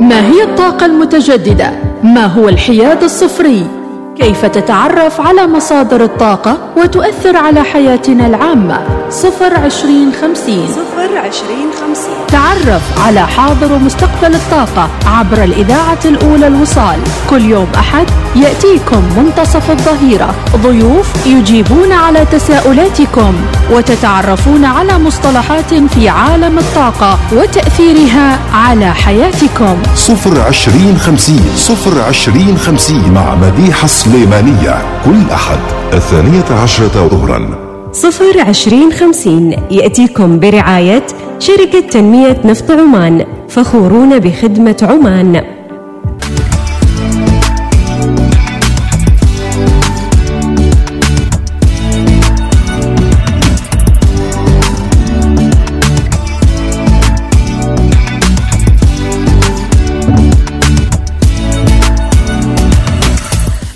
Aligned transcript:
ما 0.00 0.26
هي 0.26 0.42
الطاقة 0.42 0.86
المتجددة؟ 0.86 1.70
ما 2.02 2.26
هو 2.26 2.48
الحياد 2.48 3.02
الصفري؟ 3.02 3.66
كيف 4.16 4.46
تتعرف 4.46 5.20
على 5.20 5.46
مصادر 5.46 6.04
الطاقة 6.04 6.58
وتؤثر 6.76 7.36
على 7.36 7.62
حياتنا 7.62 8.26
العامة؟ 8.26 9.01
صفر 9.12 9.56
عشرين 9.56 10.12
خمسين. 10.20 10.68
صفر 10.68 11.18
عشرين 11.18 11.68
خمسين. 11.80 12.26
تعرف 12.28 12.82
على 13.06 13.26
حاضر 13.26 13.72
ومستقبل 13.72 14.34
الطاقة 14.34 14.88
عبر 15.06 15.44
الإذاعة 15.44 15.98
الأولى 16.04 16.46
الوصال. 16.46 16.98
كل 17.30 17.42
يوم 17.42 17.66
أحد 17.76 18.06
يأتيكم 18.36 19.02
منتصف 19.16 19.70
الظهيرة. 19.70 20.34
ضيوف 20.56 21.26
يجيبون 21.26 21.92
على 21.92 22.24
تساؤلاتكم 22.32 23.34
وتتعرفون 23.72 24.64
على 24.64 24.98
مصطلحات 24.98 25.74
في 25.74 26.08
عالم 26.08 26.58
الطاقة 26.58 27.18
وتأثيرها 27.32 28.38
على 28.54 28.94
حياتكم. 28.94 29.76
صفر 29.94 30.40
عشرين 30.40 30.98
خمسين. 30.98 31.52
صفر 31.56 32.02
عشرين 32.02 32.58
خمسين 32.58 33.12
مع 33.14 33.34
مديحة 33.34 33.84
السليمانية 33.84 34.82
كل 35.04 35.30
أحد 35.32 35.60
الثانية 35.92 36.62
عشرة 36.62 37.08
ظهرا 37.08 37.61
صفر 37.92 38.40
عشرين 38.40 38.92
خمسين 38.92 39.56
يأتيكم 39.70 40.40
برعاية 40.40 41.06
شركة 41.38 41.80
تنمية 41.80 42.40
نفط 42.44 42.70
عمان 42.70 43.26
فخورون 43.48 44.18
بخدمة 44.18 44.76
عمان. 44.82 45.44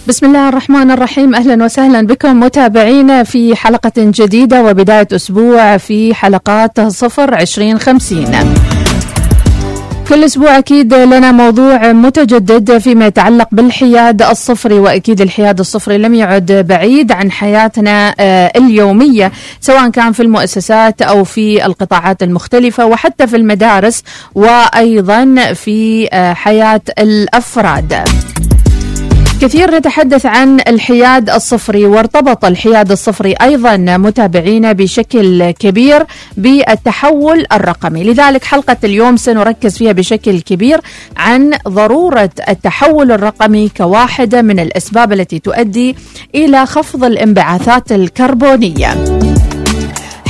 بسم 0.09 0.27
الله 0.27 0.49
الرحمن 0.49 0.91
الرحيم 0.91 1.35
أهلا 1.35 1.65
وسهلا 1.65 2.07
بكم 2.07 2.41
متابعينا 2.41 3.23
في 3.25 3.57
حلقة 3.57 3.93
جديدة 3.97 4.63
وبداية 4.65 5.09
أسبوع 5.13 5.77
في 5.77 6.15
حلقات 6.15 6.81
صفر 6.81 7.35
عشرين 7.35 7.79
خمسين 7.79 8.29
كل 10.09 10.25
أسبوع 10.25 10.59
أكيد 10.59 10.95
لنا 10.95 11.33
موضوع 11.33 11.93
متجدد 11.93 12.79
فيما 12.79 13.07
يتعلق 13.07 13.49
بالحياد 13.53 14.23
الصفري 14.23 14.79
وأكيد 14.79 15.21
الحياد 15.21 15.61
الصفري 15.61 15.99
لم 15.99 16.15
يعد 16.15 16.53
بعيد 16.53 17.13
عن 17.13 17.31
حياتنا 17.31 18.15
آه، 18.21 18.53
اليومية 18.57 19.33
سواء 19.61 19.91
كان 19.91 20.13
في 20.13 20.23
المؤسسات 20.23 21.03
أو 21.03 21.25
في 21.25 21.67
القطاعات 21.67 22.23
المختلفة 22.23 22.87
وحتى 22.87 23.27
في 23.27 23.37
المدارس 23.37 24.03
وأيضا 24.35 25.53
في 25.55 26.09
آه، 26.13 26.33
حياة 26.33 26.83
الأفراد. 26.99 28.05
كثير 29.41 29.75
نتحدث 29.75 30.27
عن 30.27 30.61
الحياد 30.69 31.31
الصفري 31.31 31.87
وارتبط 31.87 32.45
الحياد 32.45 32.91
الصفري 32.91 33.33
أيضا 33.33 33.77
متابعينا 33.77 34.73
بشكل 34.73 35.51
كبير 35.51 36.07
بالتحول 36.37 37.47
الرقمي، 37.53 38.05
لذلك 38.05 38.45
حلقة 38.45 38.77
اليوم 38.85 39.17
سنركز 39.17 39.77
فيها 39.79 39.93
بشكل 39.93 40.41
كبير 40.41 40.81
عن 41.17 41.53
ضرورة 41.69 42.31
التحول 42.49 43.13
الرقمي 43.13 43.69
كواحدة 43.77 44.43
من 44.43 44.61
الأسباب 44.61 45.13
التي 45.13 45.39
تؤدي 45.39 45.97
إلى 46.35 46.67
خفض 46.67 47.05
الانبعاثات 47.05 47.93
الكربونية. 47.93 48.95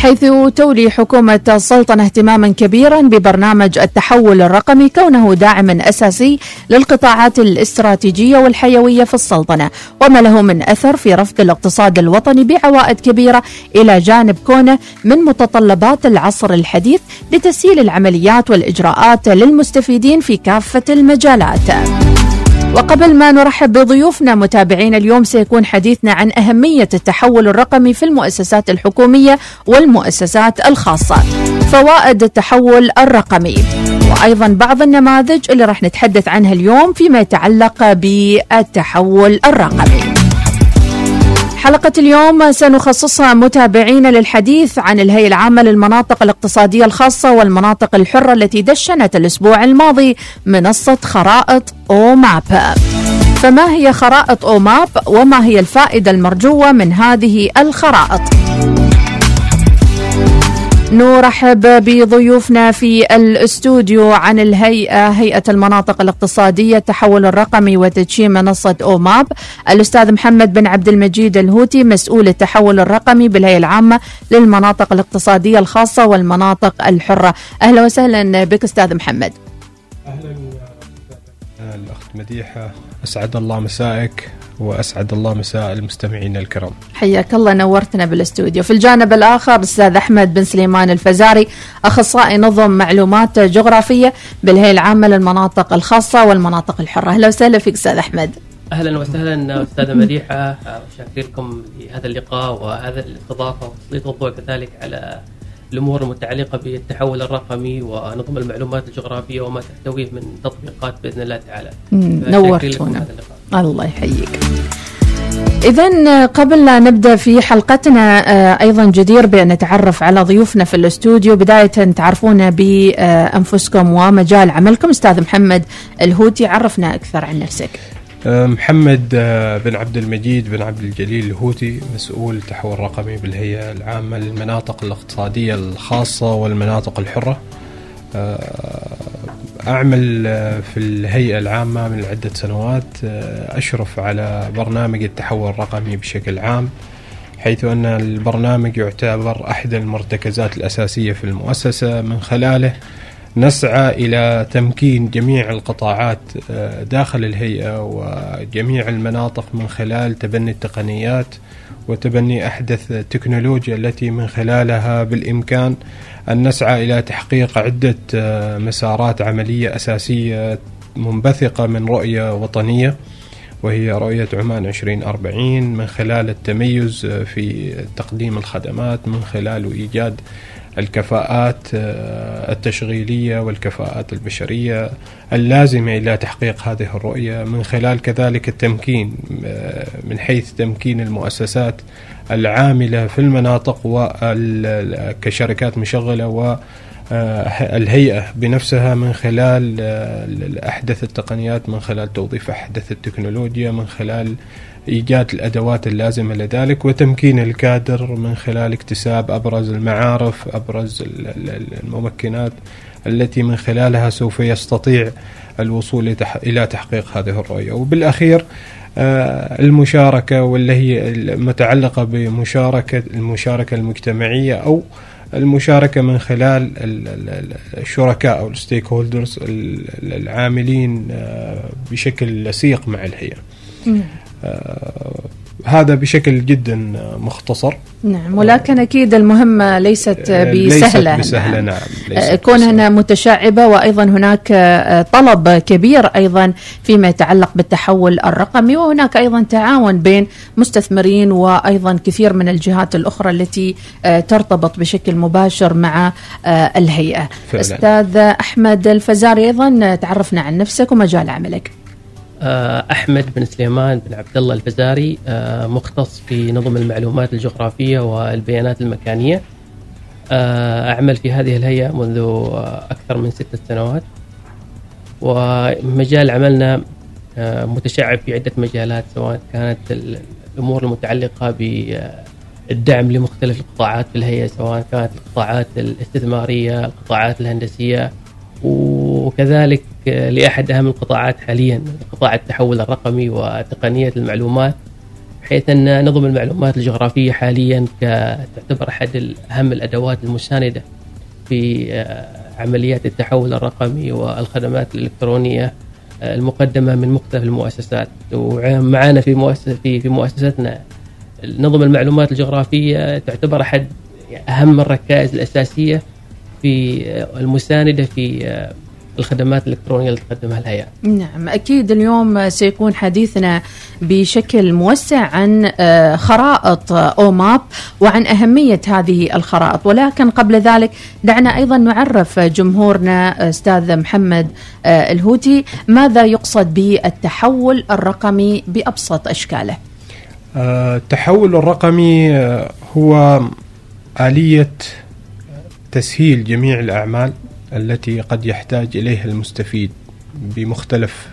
حيث 0.07 0.25
تولي 0.55 0.91
حكومة 0.91 1.41
السلطنة 1.49 2.05
اهتماما 2.05 2.49
كبيرا 2.49 3.01
ببرنامج 3.01 3.79
التحول 3.79 4.43
الرقمي 4.43 4.89
كونه 4.89 5.35
داعما 5.35 5.89
أساسي 5.89 6.39
للقطاعات 6.71 7.39
الاستراتيجية 7.39 8.39
والحيوية 8.39 9.05
في 9.05 9.15
السلطنة 9.15 9.71
وما 10.03 10.19
له 10.23 10.43
من 10.43 10.63
أثر 10.63 10.97
في 10.97 11.15
رفض 11.15 11.41
الاقتصاد 11.41 11.99
الوطني 11.99 12.45
بعوائد 12.45 13.01
كبيرة 13.01 13.43
إلى 13.77 13.99
جانب 14.01 14.37
كونه 14.47 14.79
من 15.05 15.17
متطلبات 15.17 16.07
العصر 16.07 16.53
الحديث 16.53 17.01
لتسهيل 17.33 17.79
العمليات 17.79 18.51
والإجراءات 18.51 19.29
للمستفيدين 19.29 20.21
في 20.21 20.37
كافة 20.37 20.85
المجالات. 20.89 21.71
وقبل 22.77 23.15
ما 23.15 23.33
نرحب 23.33 23.73
بضيوفنا 23.73 24.35
متابعينا 24.35 24.97
اليوم 24.97 25.25
سيكون 25.25 25.65
حديثنا 25.65 26.13
عن 26.13 26.33
أهمية 26.39 26.89
التحول 26.95 27.49
الرقمي 27.49 27.95
في 27.95 28.05
المؤسسات 28.05 28.71
الحكومية 28.71 29.39
والمؤسسات 29.67 30.67
الخاصة 30.67 31.17
فوائد 31.73 32.23
التحول 32.23 32.91
الرقمي. 32.99 33.57
وأيضا 34.11 34.49
بعض 34.49 34.83
النماذج 34.83 35.51
اللي 35.51 35.65
راح 35.65 35.83
نتحدث 35.83 36.29
عنها 36.29 36.53
اليوم 36.53 36.93
فيما 36.93 37.21
يتعلق 37.21 37.93
بالتحول 37.93 39.41
الرقمي. 39.45 40.06
حلقة 41.67 41.93
اليوم 41.99 42.53
سنخصصها 42.53 43.35
متابعينا 43.35 44.09
للحديث 44.09 44.79
عن 44.79 45.01
الهيئة 45.01 45.27
العامة 45.27 45.63
للمناطق 45.63 46.23
الاقتصادية 46.23 46.85
الخاصة 46.85 47.33
والمناطق 47.33 47.95
الحرة 47.95 48.33
التي 48.33 48.63
دشنت 48.63 49.17
الأسبوع 49.17 49.65
الماضي 49.65 50.17
منصة 50.47 50.99
خرائط 51.05 51.75
أو 51.91 52.15
ماب 52.15 52.43
فما 53.43 53.71
هي 53.71 53.93
خرائط 53.93 54.45
أو 54.45 54.59
ماب 54.59 54.89
وما 55.07 55.45
هي 55.45 55.61
الفائدة 55.61 56.11
المرجوة 56.11 56.73
من 56.73 56.93
هذه 56.93 57.51
الخرائط؟ 57.59 58.23
نرحب 60.93 61.61
بضيوفنا 61.61 62.73
في 62.73 63.17
الاستوديو 63.17 64.13
عن 64.13 64.39
الهيئة 64.39 65.09
هيئة 65.09 65.43
المناطق 65.49 66.01
الاقتصادية 66.01 66.77
التحول 66.77 67.27
الرقمي 67.27 67.77
وتدشين 67.77 68.31
منصة 68.31 68.77
أوماب. 68.83 69.27
الأستاذ 69.69 70.13
محمد 70.13 70.53
بن 70.53 70.67
عبد 70.67 70.89
المجيد 70.89 71.37
الهوتي 71.37 71.85
مسؤول 71.85 72.29
التحول 72.29 72.81
الرقمي 72.81 73.29
بالهيئة 73.29 73.57
العامة 73.57 74.01
للمناطق 74.31 74.93
الاقتصادية 74.93 75.59
الخاصة 75.59 76.07
والمناطق 76.07 76.87
الحرة. 76.87 77.35
أهلا 77.63 77.85
وسهلا 77.85 78.45
بك 78.45 78.65
أستاذ 78.65 78.95
محمد. 78.95 79.33
أهلا 80.07 80.46
الأخت 81.77 82.11
مديحة 82.15 82.71
أسعد 83.05 83.37
الله 83.37 83.61
مسائك 83.61 84.31
وأسعد 84.61 85.13
الله 85.13 85.35
مساء 85.35 85.73
المستمعين 85.73 86.37
الكرام. 86.37 86.73
حياك 86.95 87.35
الله 87.35 87.53
نورتنا 87.53 88.05
بالاستوديو. 88.07 88.63
في 88.63 88.73
الجانب 88.73 89.13
الآخر 89.13 89.63
أستاذ 89.63 89.97
أحمد 89.97 90.35
بن 90.35 90.45
سليمان 90.45 90.91
الفزاري 90.91 91.49
أخصائي 91.85 92.39
نظم 92.39 92.71
معلومات 92.71 93.39
جغرافية 93.39 94.13
بالهيئة 94.43 94.71
العامة 94.71 95.09
للمناطق 95.09 95.73
الخاصة 95.73 96.25
والمناطق 96.25 96.81
الحرة. 96.81 97.11
أهلا 97.11 97.29
وسهلا 97.29 97.59
فيك 97.59 97.75
أستاذ 97.75 97.99
أحمد. 97.99 98.31
أهلا 98.73 98.99
وسهلا 98.99 99.63
أستاذة 99.63 99.95
مديحة 99.95 100.59
شاكر 100.99 101.29
لكم 101.29 101.63
لهذا 101.81 102.07
اللقاء 102.07 102.63
وهذا 102.63 103.01
الاستضافه 103.01 103.67
وتسليط 103.67 104.07
الضوء 104.07 104.31
كذلك 104.31 104.71
على 104.83 105.21
الأمور 105.73 106.03
المتعلقة 106.03 106.59
بالتحول 106.59 107.23
الرقمي 107.23 107.83
ونظم 107.83 108.39
المعلومات 108.39 108.89
الجغرافية 108.89 109.41
وما 109.41 109.61
تحتويه 109.61 110.09
من 110.13 110.23
تطبيقات 110.45 110.95
بإذن 111.03 111.23
الله 111.23 111.41
تعالى. 111.49 111.71
نورتونا. 112.31 113.07
الله 113.55 113.85
يحييك. 113.85 114.29
إذا 115.65 116.27
قبل 116.27 116.65
لا 116.65 116.79
نبدأ 116.79 117.17
في 117.17 117.43
حلقتنا 117.43 118.33
آه، 118.33 118.63
أيضا 118.63 118.85
جدير 118.85 119.27
بأن 119.27 119.49
نتعرف 119.49 120.03
على 120.03 120.23
ضيوفنا 120.23 120.65
في 120.65 120.75
الاستوديو. 120.75 121.37
بداية 121.37 121.67
تعرفون 121.67 122.51
بأنفسكم 122.51 123.93
ومجال 123.93 124.51
عملكم. 124.51 124.91
أستاذ 124.91 125.21
محمد 125.21 125.63
الهوتي 126.03 126.47
عرفنا 126.47 126.95
أكثر 126.95 127.25
عن 127.25 127.39
نفسك. 127.39 127.71
محمد 128.27 129.15
أه، 129.15 129.59
بن 129.59 129.77
عبد 129.77 129.97
المجيد 129.97 130.51
بن 130.51 130.63
عبد 130.63 130.79
الجليل 130.79 131.25
الهوتي 131.25 131.81
مسؤول 131.95 132.43
تحول 132.43 132.81
رقمي 132.81 133.17
بالهيئة 133.17 133.73
العامة 133.73 134.19
للمناطق 134.19 134.85
الاقتصادية 134.85 135.55
الخاصة 135.55 136.35
والمناطق 136.35 137.01
الحرة. 137.01 137.41
أه، 138.17 138.97
أعمل 139.67 140.27
أه، 140.27 140.61
في 140.61 140.77
الهيئة 140.77 141.39
العامة 141.39 141.89
من 141.89 142.05
عدة 142.05 142.31
سنوات 142.35 142.85
أه، 143.05 143.59
أشرف 143.59 144.01
على 144.01 144.51
برنامج 144.57 145.03
التحول 145.03 145.51
الرقمي 145.51 145.97
بشكل 145.97 146.39
عام 146.39 146.69
حيث 147.39 147.65
أن 147.65 147.87
البرنامج 147.87 148.77
يعتبر 148.77 149.51
أحد 149.51 149.75
المرتكزات 149.75 150.57
الأساسية 150.57 151.13
في 151.13 151.25
المؤسسة 151.25 152.01
من 152.01 152.21
خلاله 152.21 152.73
نسعى 153.37 153.91
إلى 153.91 154.47
تمكين 154.51 155.11
جميع 155.11 155.51
القطاعات 155.51 156.19
آه، 156.51 156.83
داخل 156.83 157.25
الهيئة 157.25 157.83
وجميع 157.83 158.89
المناطق 158.89 159.45
من 159.55 159.69
خلال 159.69 160.19
تبني 160.19 160.51
التقنيات 160.51 161.35
وتبني 161.89 162.47
أحدث 162.47 162.91
التكنولوجيا 162.91 163.77
التي 163.77 164.11
من 164.11 164.27
خلالها 164.27 165.03
بالإمكان 165.03 165.77
أن 166.29 166.49
نسعى 166.49 166.85
إلى 166.85 167.03
تحقيق 167.03 167.59
عدة 167.59 167.97
آه، 168.15 168.59
مسارات 168.59 169.23
عملية 169.23 169.77
أساسية 169.77 170.59
منبثقة 170.97 171.67
من 171.67 171.87
رؤية 171.87 172.35
وطنية 172.35 172.97
وهي 173.63 173.93
رؤية 173.93 174.29
عمان 174.33 174.67
2040 174.67 175.63
من 175.63 175.87
خلال 175.87 176.31
التميز 176.31 177.07
في 177.07 177.75
تقديم 177.97 178.39
الخدمات 178.39 179.09
من 179.09 179.21
خلال 179.21 179.73
إيجاد 179.73 180.21
الكفاءات 180.79 181.69
آه، 181.75 182.53
التشغيلية 182.53 183.39
والكفاءات 183.39 184.13
البشرية 184.13 184.91
اللازمة 185.33 185.97
إلى 185.97 186.17
تحقيق 186.17 186.63
هذه 186.69 186.97
الرؤية 186.97 187.45
من 187.45 187.63
خلال 187.63 188.03
كذلك 188.03 188.49
التمكين 188.49 189.15
آه، 189.45 189.87
من 190.05 190.19
حيث 190.19 190.53
تمكين 190.53 191.01
المؤسسات 191.01 191.81
العاملة 192.31 193.07
في 193.07 193.19
المناطق 193.19 193.81
كشركات 195.23 195.79
مشغلة 195.79 196.29
و 196.29 196.57
الهيئة 197.61 198.25
بنفسها 198.35 198.95
من 198.95 199.13
خلال 199.13 199.81
أحدث 200.69 201.05
التقنيات 201.05 201.69
من 201.69 201.81
خلال 201.81 202.13
توظيف 202.13 202.51
أحدث 202.51 202.93
التكنولوجيا 202.93 203.71
من 203.71 203.87
خلال 203.87 204.35
إيجاد 204.89 205.35
الأدوات 205.35 205.87
اللازمة 205.87 206.35
لذلك 206.35 206.85
وتمكين 206.85 207.39
الكادر 207.39 208.15
من 208.15 208.35
خلال 208.35 208.73
اكتساب 208.73 209.31
أبرز 209.31 209.71
المعارف 209.71 210.57
أبرز 210.57 211.05
الممكنات 211.85 212.53
التي 213.07 213.43
من 213.43 213.57
خلالها 213.57 214.11
سوف 214.11 214.41
يستطيع 214.41 215.11
الوصول 215.61 216.17
إلى 216.47 216.67
تحقيق 216.67 217.17
هذه 217.17 217.41
الرؤية. 217.41 217.73
وبالأخير 217.73 218.45
آه، 218.99 219.63
المشاركة 219.63 220.43
واللي 220.43 220.73
هي 220.73 221.09
المتعلقة 221.09 222.05
بمشاركة 222.05 223.03
المشاركة 223.15 223.75
المجتمعية 223.75 224.55
أو 224.55 224.83
المشاركة 225.35 226.01
من 226.01 226.19
خلال 226.19 226.71
الشركاء 227.77 228.39
أو 228.39 228.49
الستيك 228.49 228.87
هولدرز 228.87 229.39
العاملين 230.03 231.09
آه، 231.11 231.65
بشكل 231.91 232.45
لصيق 232.45 232.89
مع 232.89 233.05
الهيئة. 233.05 233.37
هذا 235.67 235.95
بشكل 235.95 236.45
جدا 236.45 236.93
مختصر 237.21 237.75
نعم 238.03 238.39
ولكن 238.39 238.79
أكيد 238.79 239.15
المهمة 239.15 239.79
ليست 239.79 240.31
آه، 240.31 240.45
بسهله 240.45 241.17
ليست 241.17 241.29
بسهلة 241.29 241.61
نعم, 241.61 241.65
نعم. 241.65 241.79
ليست 242.09 242.45
كونها 242.45 242.89
متشعبة 242.89 243.67
وأيضا 243.67 244.05
هناك 244.05 244.49
آه، 244.53 245.03
طلب 245.03 245.49
كبير 245.49 246.07
أيضا 246.07 246.53
فيما 246.83 247.09
يتعلق 247.09 247.51
بالتحول 247.55 248.21
الرقمي 248.21 248.77
وهناك 248.77 249.17
أيضا 249.17 249.43
تعاون 249.43 249.99
بين 249.99 250.27
مستثمرين 250.57 251.33
وأيضا 251.33 251.99
كثير 252.05 252.33
من 252.33 252.49
الجهات 252.49 252.95
الأخرى 252.95 253.31
التي 253.31 253.75
ترتبط 254.29 254.79
بشكل 254.79 255.17
مباشر 255.17 255.75
مع 255.75 256.13
الهيئة. 256.47 257.29
فعلا. 257.49 257.61
أستاذ 257.61 258.17
أحمد 258.17 258.89
الفزاري 258.89 259.45
أيضا 259.45 259.95
تعرفنا 259.95 260.41
عن 260.41 260.59
نفسك 260.59 260.93
ومجال 260.93 261.31
عملك. 261.31 261.71
آه، 262.43 262.85
أحمد 262.91 263.35
بن 263.37 263.45
سليمان 263.45 263.99
بن 264.07 264.15
عبد 264.15 264.37
الله 264.37 264.55
الفزاري 264.55 265.19
آه، 265.29 265.67
مختص 265.67 266.21
في 266.21 266.53
نظم 266.53 266.77
المعلومات 266.77 267.33
الجغرافية 267.33 268.01
والبيانات 268.01 268.81
المكانية. 268.81 269.43
آه، 270.33 270.93
أعمل 270.93 271.17
في 271.17 271.33
هذه 271.33 271.57
الهيئة 271.57 271.97
منذ 271.97 272.19
أكثر 272.91 273.17
من 273.17 273.31
ستة 273.31 273.59
سنوات. 273.69 274.03
ومجال 275.21 276.31
عملنا 276.31 276.83
متشعب 277.39 278.19
في 278.19 278.35
عدة 278.35 278.53
مجالات 278.57 279.05
سواء 279.15 279.41
كانت 279.53 279.79
الأمور 280.57 280.85
المتعلقة 280.85 281.51
بالدعم 281.51 283.13
لمختلف 283.13 283.61
القطاعات 283.61 284.07
في 284.09 284.19
الهيئة 284.19 284.47
سواء 284.47 284.87
كانت 284.93 285.11
القطاعات 285.17 285.67
الاستثمارية، 285.77 286.85
القطاعات 286.85 287.41
الهندسية 287.41 288.13
وكذلك 289.27 289.83
لأحد 290.07 290.71
أهم 290.71 290.87
القطاعات 290.87 291.41
حاليا 291.41 291.83
قطاع 292.13 292.35
التحول 292.35 292.81
الرقمي 292.81 293.31
وتقنية 293.31 294.13
المعلومات 294.17 294.75
بحيث 295.43 295.71
أن 295.71 296.05
نظم 296.05 296.25
المعلومات 296.25 296.77
الجغرافية 296.77 297.33
حاليا 297.33 297.87
تعتبر 298.01 298.89
أحد 298.89 299.35
اهم 299.51 299.73
الأدوات 299.73 300.19
المساندة 300.25 300.83
في 301.49 301.93
آه، 301.93 302.27
عمليات 302.59 303.07
التحول 303.07 303.55
الرقمي 303.55 304.13
والخدمات 304.13 304.95
الإلكترونية 304.95 305.73
آه، 306.23 306.35
المقدمة 306.35 306.95
من 306.95 307.09
مختلف 307.09 307.43
المؤسسات. 307.43 308.09
ومعنا 308.33 309.21
في 309.21 309.35
مؤسسه 309.35 309.77
في 309.83 310.01
في 310.01 310.09
مؤسستنا 310.09 310.81
نظم 311.59 311.83
المعلومات 311.83 312.33
الجغرافية 312.33 313.19
تعتبر 313.19 313.61
أحد 313.61 313.87
أهم 314.49 314.81
الركائز 314.81 315.35
الأساسية 315.35 316.03
في 316.63 317.05
آه، 317.11 317.41
المساندة 317.41 318.05
في 318.05 318.47
الخدمات 319.19 319.67
الإلكترونية 319.67 320.09
اللي 320.09 320.21
تقدمها 320.31 320.59
الهيئة 320.59 320.87
نعم 321.03 321.49
أكيد 321.49 321.91
اليوم 321.91 322.49
سيكون 322.49 322.95
حديثنا 322.95 323.63
بشكل 324.03 324.73
موسع 324.73 325.19
عن 325.19 325.73
آه، 325.81 326.17
خرائط 326.17 326.93
أوماب 326.93 327.61
وعن 328.01 328.27
أهمية 328.27 328.81
هذه 328.89 329.37
الخرائط. 329.37 329.87
ولكن 329.87 330.31
قبل 330.31 330.55
ذلك 330.55 330.91
دعنا 331.25 331.57
أيضا 331.57 331.77
نعرف 331.79 332.39
جمهورنا 332.39 333.49
أستاذ 333.49 333.97
محمد 333.97 334.49
آه، 334.87 335.13
الهوتي 335.13 335.65
ماذا 335.89 336.25
يقصد 336.25 336.75
بالتحول 336.75 337.85
الرقمي 337.91 338.65
بأبسط 338.69 339.29
أشكاله؟ 339.29 339.77
آه، 340.57 340.97
التحول 340.97 341.57
الرقمي 341.57 342.39
هو 342.97 343.41
آلية 344.21 344.71
تسهيل 345.93 346.45
جميع 346.45 346.81
الأعمال. 346.81 347.33
التي 347.73 348.21
قد 348.21 348.47
يحتاج 348.47 348.97
إليها 348.97 349.25
المستفيد 349.25 349.91
بمختلف 350.35 351.29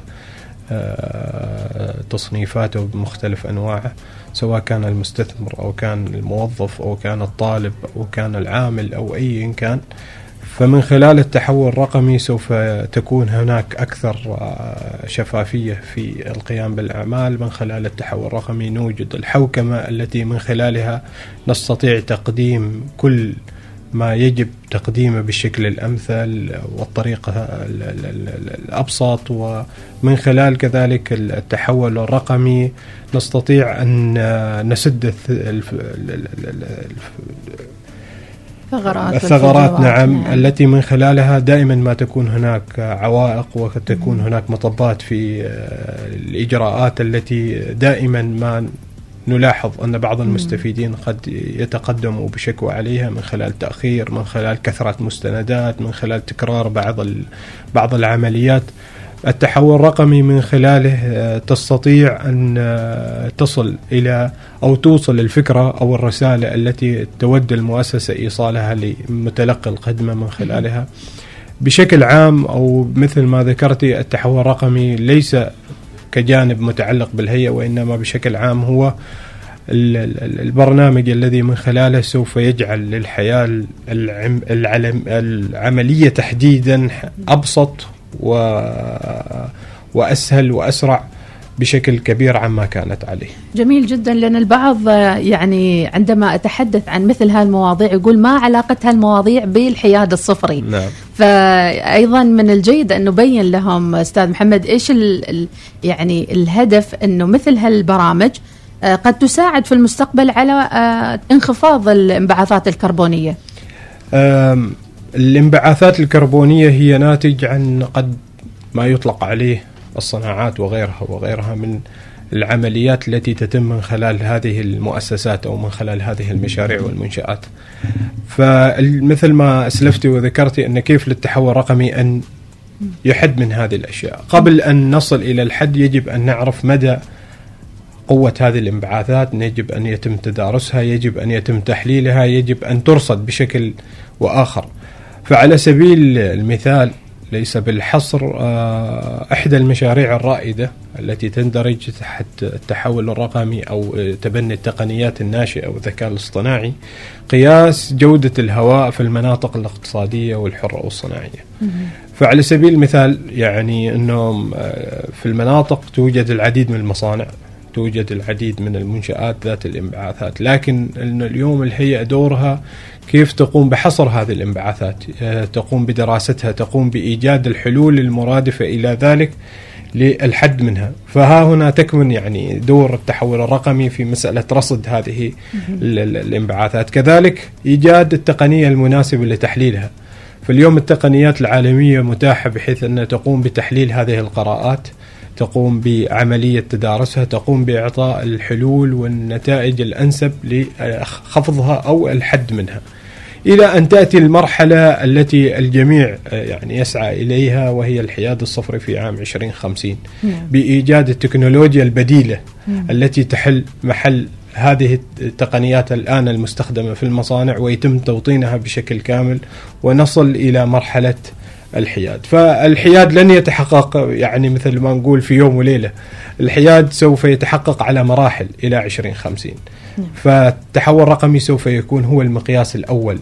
آه، 0.72 1.96
تصنيفاته 2.10 2.86
بمختلف 2.94 3.48
أنواعه 3.48 3.94
سواء 4.34 4.60
كان 4.60 4.84
المستثمر 4.84 5.54
أو 5.60 5.74
كان 5.74 6.08
الموظف 6.08 6.82
أو 6.82 6.96
كان 6.96 7.22
الطالب 7.22 7.74
أو 7.96 8.06
كان 8.12 8.36
العامل 8.36 8.94
أو 8.94 9.16
أي 9.16 9.54
كان. 9.58 9.80
فمن 10.58 10.82
خلال 10.82 11.20
التحول 11.20 11.68
الرقمي 11.68 12.20
سوف 12.20 12.54
تكون 12.92 13.30
هناك 13.30 13.76
أكثر 13.76 14.18
آه، 14.28 15.08
شفافية 15.08 15.74
في 15.74 16.32
القيام 16.32 16.76
بالأعمال. 16.76 17.40
من 17.42 17.50
خلال 17.50 17.86
التحول 17.86 18.26
الرقمي 18.26 18.70
نوجد 18.70 19.16
الحوكمة 19.16 19.76
التي 19.76 20.24
من 20.24 20.40
خلالها 20.40 21.04
نستطيع 21.48 22.00
تقديم 22.00 22.88
كل 22.98 23.34
ما 23.94 24.16
يجب 24.16 24.48
تقديمه 24.72 25.22
بالشكل 25.22 25.66
الأمثل 25.66 26.52
والطريقة 26.78 27.48
الأبسط 28.68 29.32
ومن 29.32 30.16
خلال 30.16 30.58
كذلك 30.58 31.14
التحول 31.14 31.98
الرقمي 31.98 32.72
نستطيع 33.16 33.82
أن 33.82 34.70
نسد 34.70 35.14
الثغرات 38.74 39.24
الثغرات 39.24 39.80
نعم, 39.80 40.24
نعم. 40.24 40.34
التي 40.34 40.66
من 40.66 40.82
خلالها 40.82 41.40
دائما 41.40 41.76
ما 41.76 41.94
تكون 41.94 42.28
هناك 42.28 42.80
عوائق 42.80 43.48
وتكون 43.56 44.20
هناك 44.20 44.50
مطبات 44.50 45.02
في 45.02 45.48
الإجراءات 46.16 47.02
التي 47.02 47.60
دائما 47.60 48.22
ما 48.22 48.68
نلاحظ 49.28 49.84
أن 49.84 49.98
بعض 49.98 50.22
المستفيدين 50.22 50.96
قد 50.96 51.28
يتقدموا 51.58 52.30
بشكوى 52.30 52.74
عليها 52.74 53.10
من 53.10 53.22
خلال 53.22 53.60
تأخير 53.60 54.12
من 54.12 54.24
خلال 54.24 54.62
كثرة 54.62 54.96
مستندات 55.00 55.82
من 55.82 55.94
خلال 55.94 56.26
تكرار 56.26 56.68
بعض 56.68 57.08
بعض 57.76 57.94
العمليات. 57.94 58.64
التحول 59.28 59.76
الرقمي 59.76 60.22
من 60.22 60.42
خلاله 60.42 61.00
آه، 61.04 61.38
تستطيع 61.38 62.26
أن 62.26 62.56
آه، 62.58 63.32
تصل 63.38 63.76
إلى 63.92 64.32
أو 64.64 64.76
توصل 64.76 65.20
الفكرة 65.20 65.72
أو 65.82 65.96
الرسالة 65.96 66.54
التي 66.56 67.08
تود 67.20 67.54
المؤسسة 67.54 68.16
إيصالها 68.16 68.76
لمتلقي 68.76 69.70
الخدمة 69.72 70.14
من 70.14 70.30
خلالها. 70.30 70.88
بشكل 71.62 72.04
عام 72.04 72.46
أو 72.46 72.88
مثل 72.96 73.22
ما 73.22 73.44
ذكرتي 73.44 74.00
التحول 74.00 74.42
الرقمي 74.42 74.96
ليس 74.96 75.36
كجانب 76.14 76.62
متعلق 76.62 77.10
بالهيئة 77.14 77.50
وإنما 77.50 77.96
بشكل 77.96 78.36
عام 78.36 78.64
هو 78.64 78.94
البرنامج 79.70 81.10
الذي 81.10 81.42
من 81.42 81.56
خلاله 81.56 82.02
سوف 82.02 82.38
يجعل 82.38 82.92
للحياة 82.92 83.64
العلم 84.50 85.04
العملية 85.08 86.10
تحديدا 86.10 86.88
أبسط 87.28 87.88
و 88.20 88.60
وأسهل 89.94 90.52
وأسرع 90.52 91.04
بشكل 91.60 92.00
كبير 92.00 92.38
عما 92.38 92.66
كانت 92.66 93.06
عليه 93.06 93.30
جميل 93.56 93.86
جدا 93.86 94.14
لأن 94.14 94.36
البعض 94.36 94.88
يعني 95.18 95.88
عندما 95.88 96.36
أتحدث 96.36 96.90
عن 96.90 97.08
مثل 97.08 97.30
هالمواضيع 97.30 97.94
يقول 97.94 98.20
ما 98.20 98.30
علاقة 98.30 98.78
هالمواضيع 98.84 99.46
بالحياد 99.46 100.12
الصفري 100.12 100.62
نعم. 100.62 100.90
فأيضا 101.14 102.24
من 102.24 102.50
الجيد 102.50 102.92
أن 102.92 103.04
نبين 103.06 103.52
لهم 103.52 103.96
أستاذ 103.96 104.30
محمد 104.30 104.66
إيش 104.66 104.92
ال 104.92 105.48
يعني 105.84 106.34
الهدف 106.34 106.96
أنه 106.96 107.26
مثل 107.26 107.58
هالبرامج 107.58 108.32
آه، 108.84 108.96
قد 108.96 109.20
تساعد 109.20 109.66
في 109.66 109.72
المستقبل 109.72 110.30
على 110.30 110.52
آه، 110.52 111.20
انخفاض 111.32 111.90
الانبعاثات 111.90 112.68
الكربونية. 112.68 113.38
الانبعاثات 115.16 116.00
الكربونية 116.00 116.70
هي 116.70 116.98
ناتج 116.98 117.46
عن 117.46 117.88
قد 117.94 118.16
ما 118.74 118.88
يطلق 118.88 119.24
عليه 119.24 119.64
الصناعات 119.98 120.60
وغيرها 120.60 121.02
وغيرها 121.10 121.56
من 121.56 121.80
العمليات 122.34 123.08
التي 123.08 123.34
تتم 123.34 123.64
من 123.64 123.82
خلال 123.82 124.24
هذه 124.24 124.62
المؤسسات 124.62 125.46
أو 125.46 125.58
من 125.58 125.70
خلال 125.70 126.02
هذه 126.02 126.32
المشاريع 126.32 126.82
والمنشآت. 126.82 127.46
فمثل 128.28 129.32
ما 129.32 129.68
اسلفتي 129.68 130.08
وذكرتي 130.08 130.66
أن 130.66 130.80
كيف 130.80 131.08
للتحول 131.08 131.52
الرقمي 131.52 131.96
أن 132.02 132.22
يحد 133.06 133.40
من 133.40 133.52
هذه 133.52 133.76
الأشياء، 133.76 134.26
قبل 134.30 134.62
أن 134.62 134.96
نصل 134.96 135.22
إلى 135.22 135.42
الحد 135.42 135.78
يجب 135.78 136.10
أن 136.10 136.26
نعرف 136.26 136.66
مدى 136.66 136.98
قوة 138.08 138.34
هذه 138.40 138.60
الانبعاثات. 138.60 139.34
يجب 139.34 139.72
أن 139.72 139.86
يتم 139.86 140.16
تدارسها 140.16 140.82
يجب 140.82 141.18
أن 141.18 141.32
يتم 141.32 141.60
تحليلها 141.60 142.24
يجب 142.26 142.64
أن 142.64 142.84
ترصد 142.84 143.26
بشكل 143.26 143.74
وآخر. 144.20 144.66
فعلى 145.24 145.58
سبيل 145.58 146.18
المثال 146.18 146.92
ليس 147.34 147.58
بالحصر 147.58 148.32
آه، 148.40 149.28
إحدى 149.32 149.58
المشاريع 149.58 150.16
الرائدة 150.16 150.72
التي 151.00 151.30
تندرج 151.30 151.90
تحت 152.00 152.26
التحول 152.44 153.10
الرقمي 153.10 153.62
أو 153.62 153.96
تبني 154.22 154.54
التقنيات 154.54 155.22
الناشئة 155.22 155.68
والذكاء 155.68 156.10
الاصطناعي 156.10 156.74
قياس 157.30 157.94
جودة 157.94 158.32
الهواء 158.40 158.92
في 158.92 159.00
المناطق 159.00 159.58
الاقتصادية 159.58 160.36
والحرة 160.36 160.86
والصناعية. 160.86 161.46
فعلى 162.16 162.42
سبيل 162.42 162.74
المثال 162.74 163.20
يعني 163.30 163.96
انه 163.96 164.52
آه، 164.56 165.08
في 165.22 165.26
المناطق 165.26 165.82
توجد 165.94 166.30
العديد 166.30 166.72
من 166.72 166.80
المصانع 166.80 167.28
توجد 167.74 168.12
العديد 168.12 168.62
من 168.62 168.76
المنشآت 168.76 169.36
ذات 169.44 169.66
الانبعاثات 169.66 170.42
لكن 170.42 170.90
اليوم 170.98 171.64
الهيئة 171.64 172.04
دورها 172.04 172.64
كيف 173.08 173.32
تقوم 173.32 173.70
بحصر 173.70 174.10
هذه 174.10 174.32
الانبعاثات؟ 174.32 175.04
آه، 175.22 175.46
تقوم 175.46 175.86
بدراستها 175.86 176.52
تقوم 176.52 176.90
بإيجاد 176.90 177.48
الحلول 177.48 178.00
المرادفة 178.00 178.66
إلى 178.66 178.98
ذلك 179.02 179.32
للحد 179.96 180.62
منها. 180.62 180.92
فها 181.08 181.44
هنا 181.44 181.70
تكمن 181.70 182.12
يعني 182.12 182.60
دور 182.60 182.94
التحول 182.94 183.42
الرقمي 183.42 183.90
في 183.90 184.06
مسألة 184.06 184.44
رصد 184.52 184.86
هذه 184.90 185.32
الانبعاثات. 185.82 186.90
كذلك 186.90 187.50
إيجاد 187.66 188.14
التقنية 188.14 188.68
المناسبة 188.68 189.26
لتحليلها. 189.26 189.90
فاليوم 190.48 190.78
التقنيات 190.78 191.42
العالمية 191.42 192.02
متاحة 192.02 192.50
بحيث 192.50 192.84
أن 192.84 193.08
تقوم 193.08 193.42
بتحليل 193.42 193.92
هذه 193.92 194.20
القراءات. 194.20 194.88
تقوم 195.38 195.82
بعملية 195.82 196.60
تدارسها 196.60 197.24
تقوم 197.24 197.66
بإعطاء 197.66 198.24
الحلول 198.24 198.94
والنتائج 198.94 199.82
الأنسب 199.82 200.32
لخفضها 200.44 201.76
أو 201.76 202.10
الحد 202.10 202.54
منها 202.54 202.82
إلى 203.46 203.78
أن 203.78 203.90
تأتي 203.90 204.18
المرحلة 204.18 204.78
التي 204.78 205.58
الجميع 205.58 206.18
يعني 206.32 206.78
يسعى 206.78 207.22
إليها 207.22 207.70
وهي 207.70 208.00
الحياد 208.00 208.42
الصفري 208.42 208.80
في 208.80 209.00
عام 209.00 209.16
2050 209.16 209.98
نعم. 210.24 210.48
بإيجاد 210.52 211.10
التكنولوجيا 211.10 211.84
البديلة 211.84 212.40
نعم. 212.68 212.92
التي 212.92 213.24
تحل 213.24 213.64
محل 213.84 214.28
هذه 214.54 215.00
التقنيات 215.22 215.92
الآن 215.92 216.28
المستخدمة 216.28 216.94
في 216.94 217.04
المصانع 217.04 217.58
ويتم 217.58 218.00
توطينها 218.00 218.58
بشكل 218.58 219.02
كامل 219.02 219.40
ونصل 219.84 220.30
إلى 220.30 220.66
مرحلة 220.66 221.16
الحياد. 221.76 222.26
فالحياد 222.26 223.14
لن 223.14 223.32
يتحقق 223.32 224.08
يعني 224.10 224.50
مثل 224.50 224.80
ما 224.80 224.94
نقول 224.94 225.22
في 225.22 225.34
يوم 225.34 225.56
وليلة 225.56 225.92
الحياد 226.40 226.94
سوف 226.94 227.24
يتحقق 227.24 227.84
على 227.84 228.04
مراحل 228.04 228.48
إلى 228.64 228.86
2050 228.86 229.52
نعم. 229.98 230.08
فالتحول 230.16 231.04
الرقمي 231.04 231.40
سوف 231.40 231.68
يكون 231.68 232.06
هو 232.06 232.22
المقياس 232.22 232.76
الأول 232.76 233.20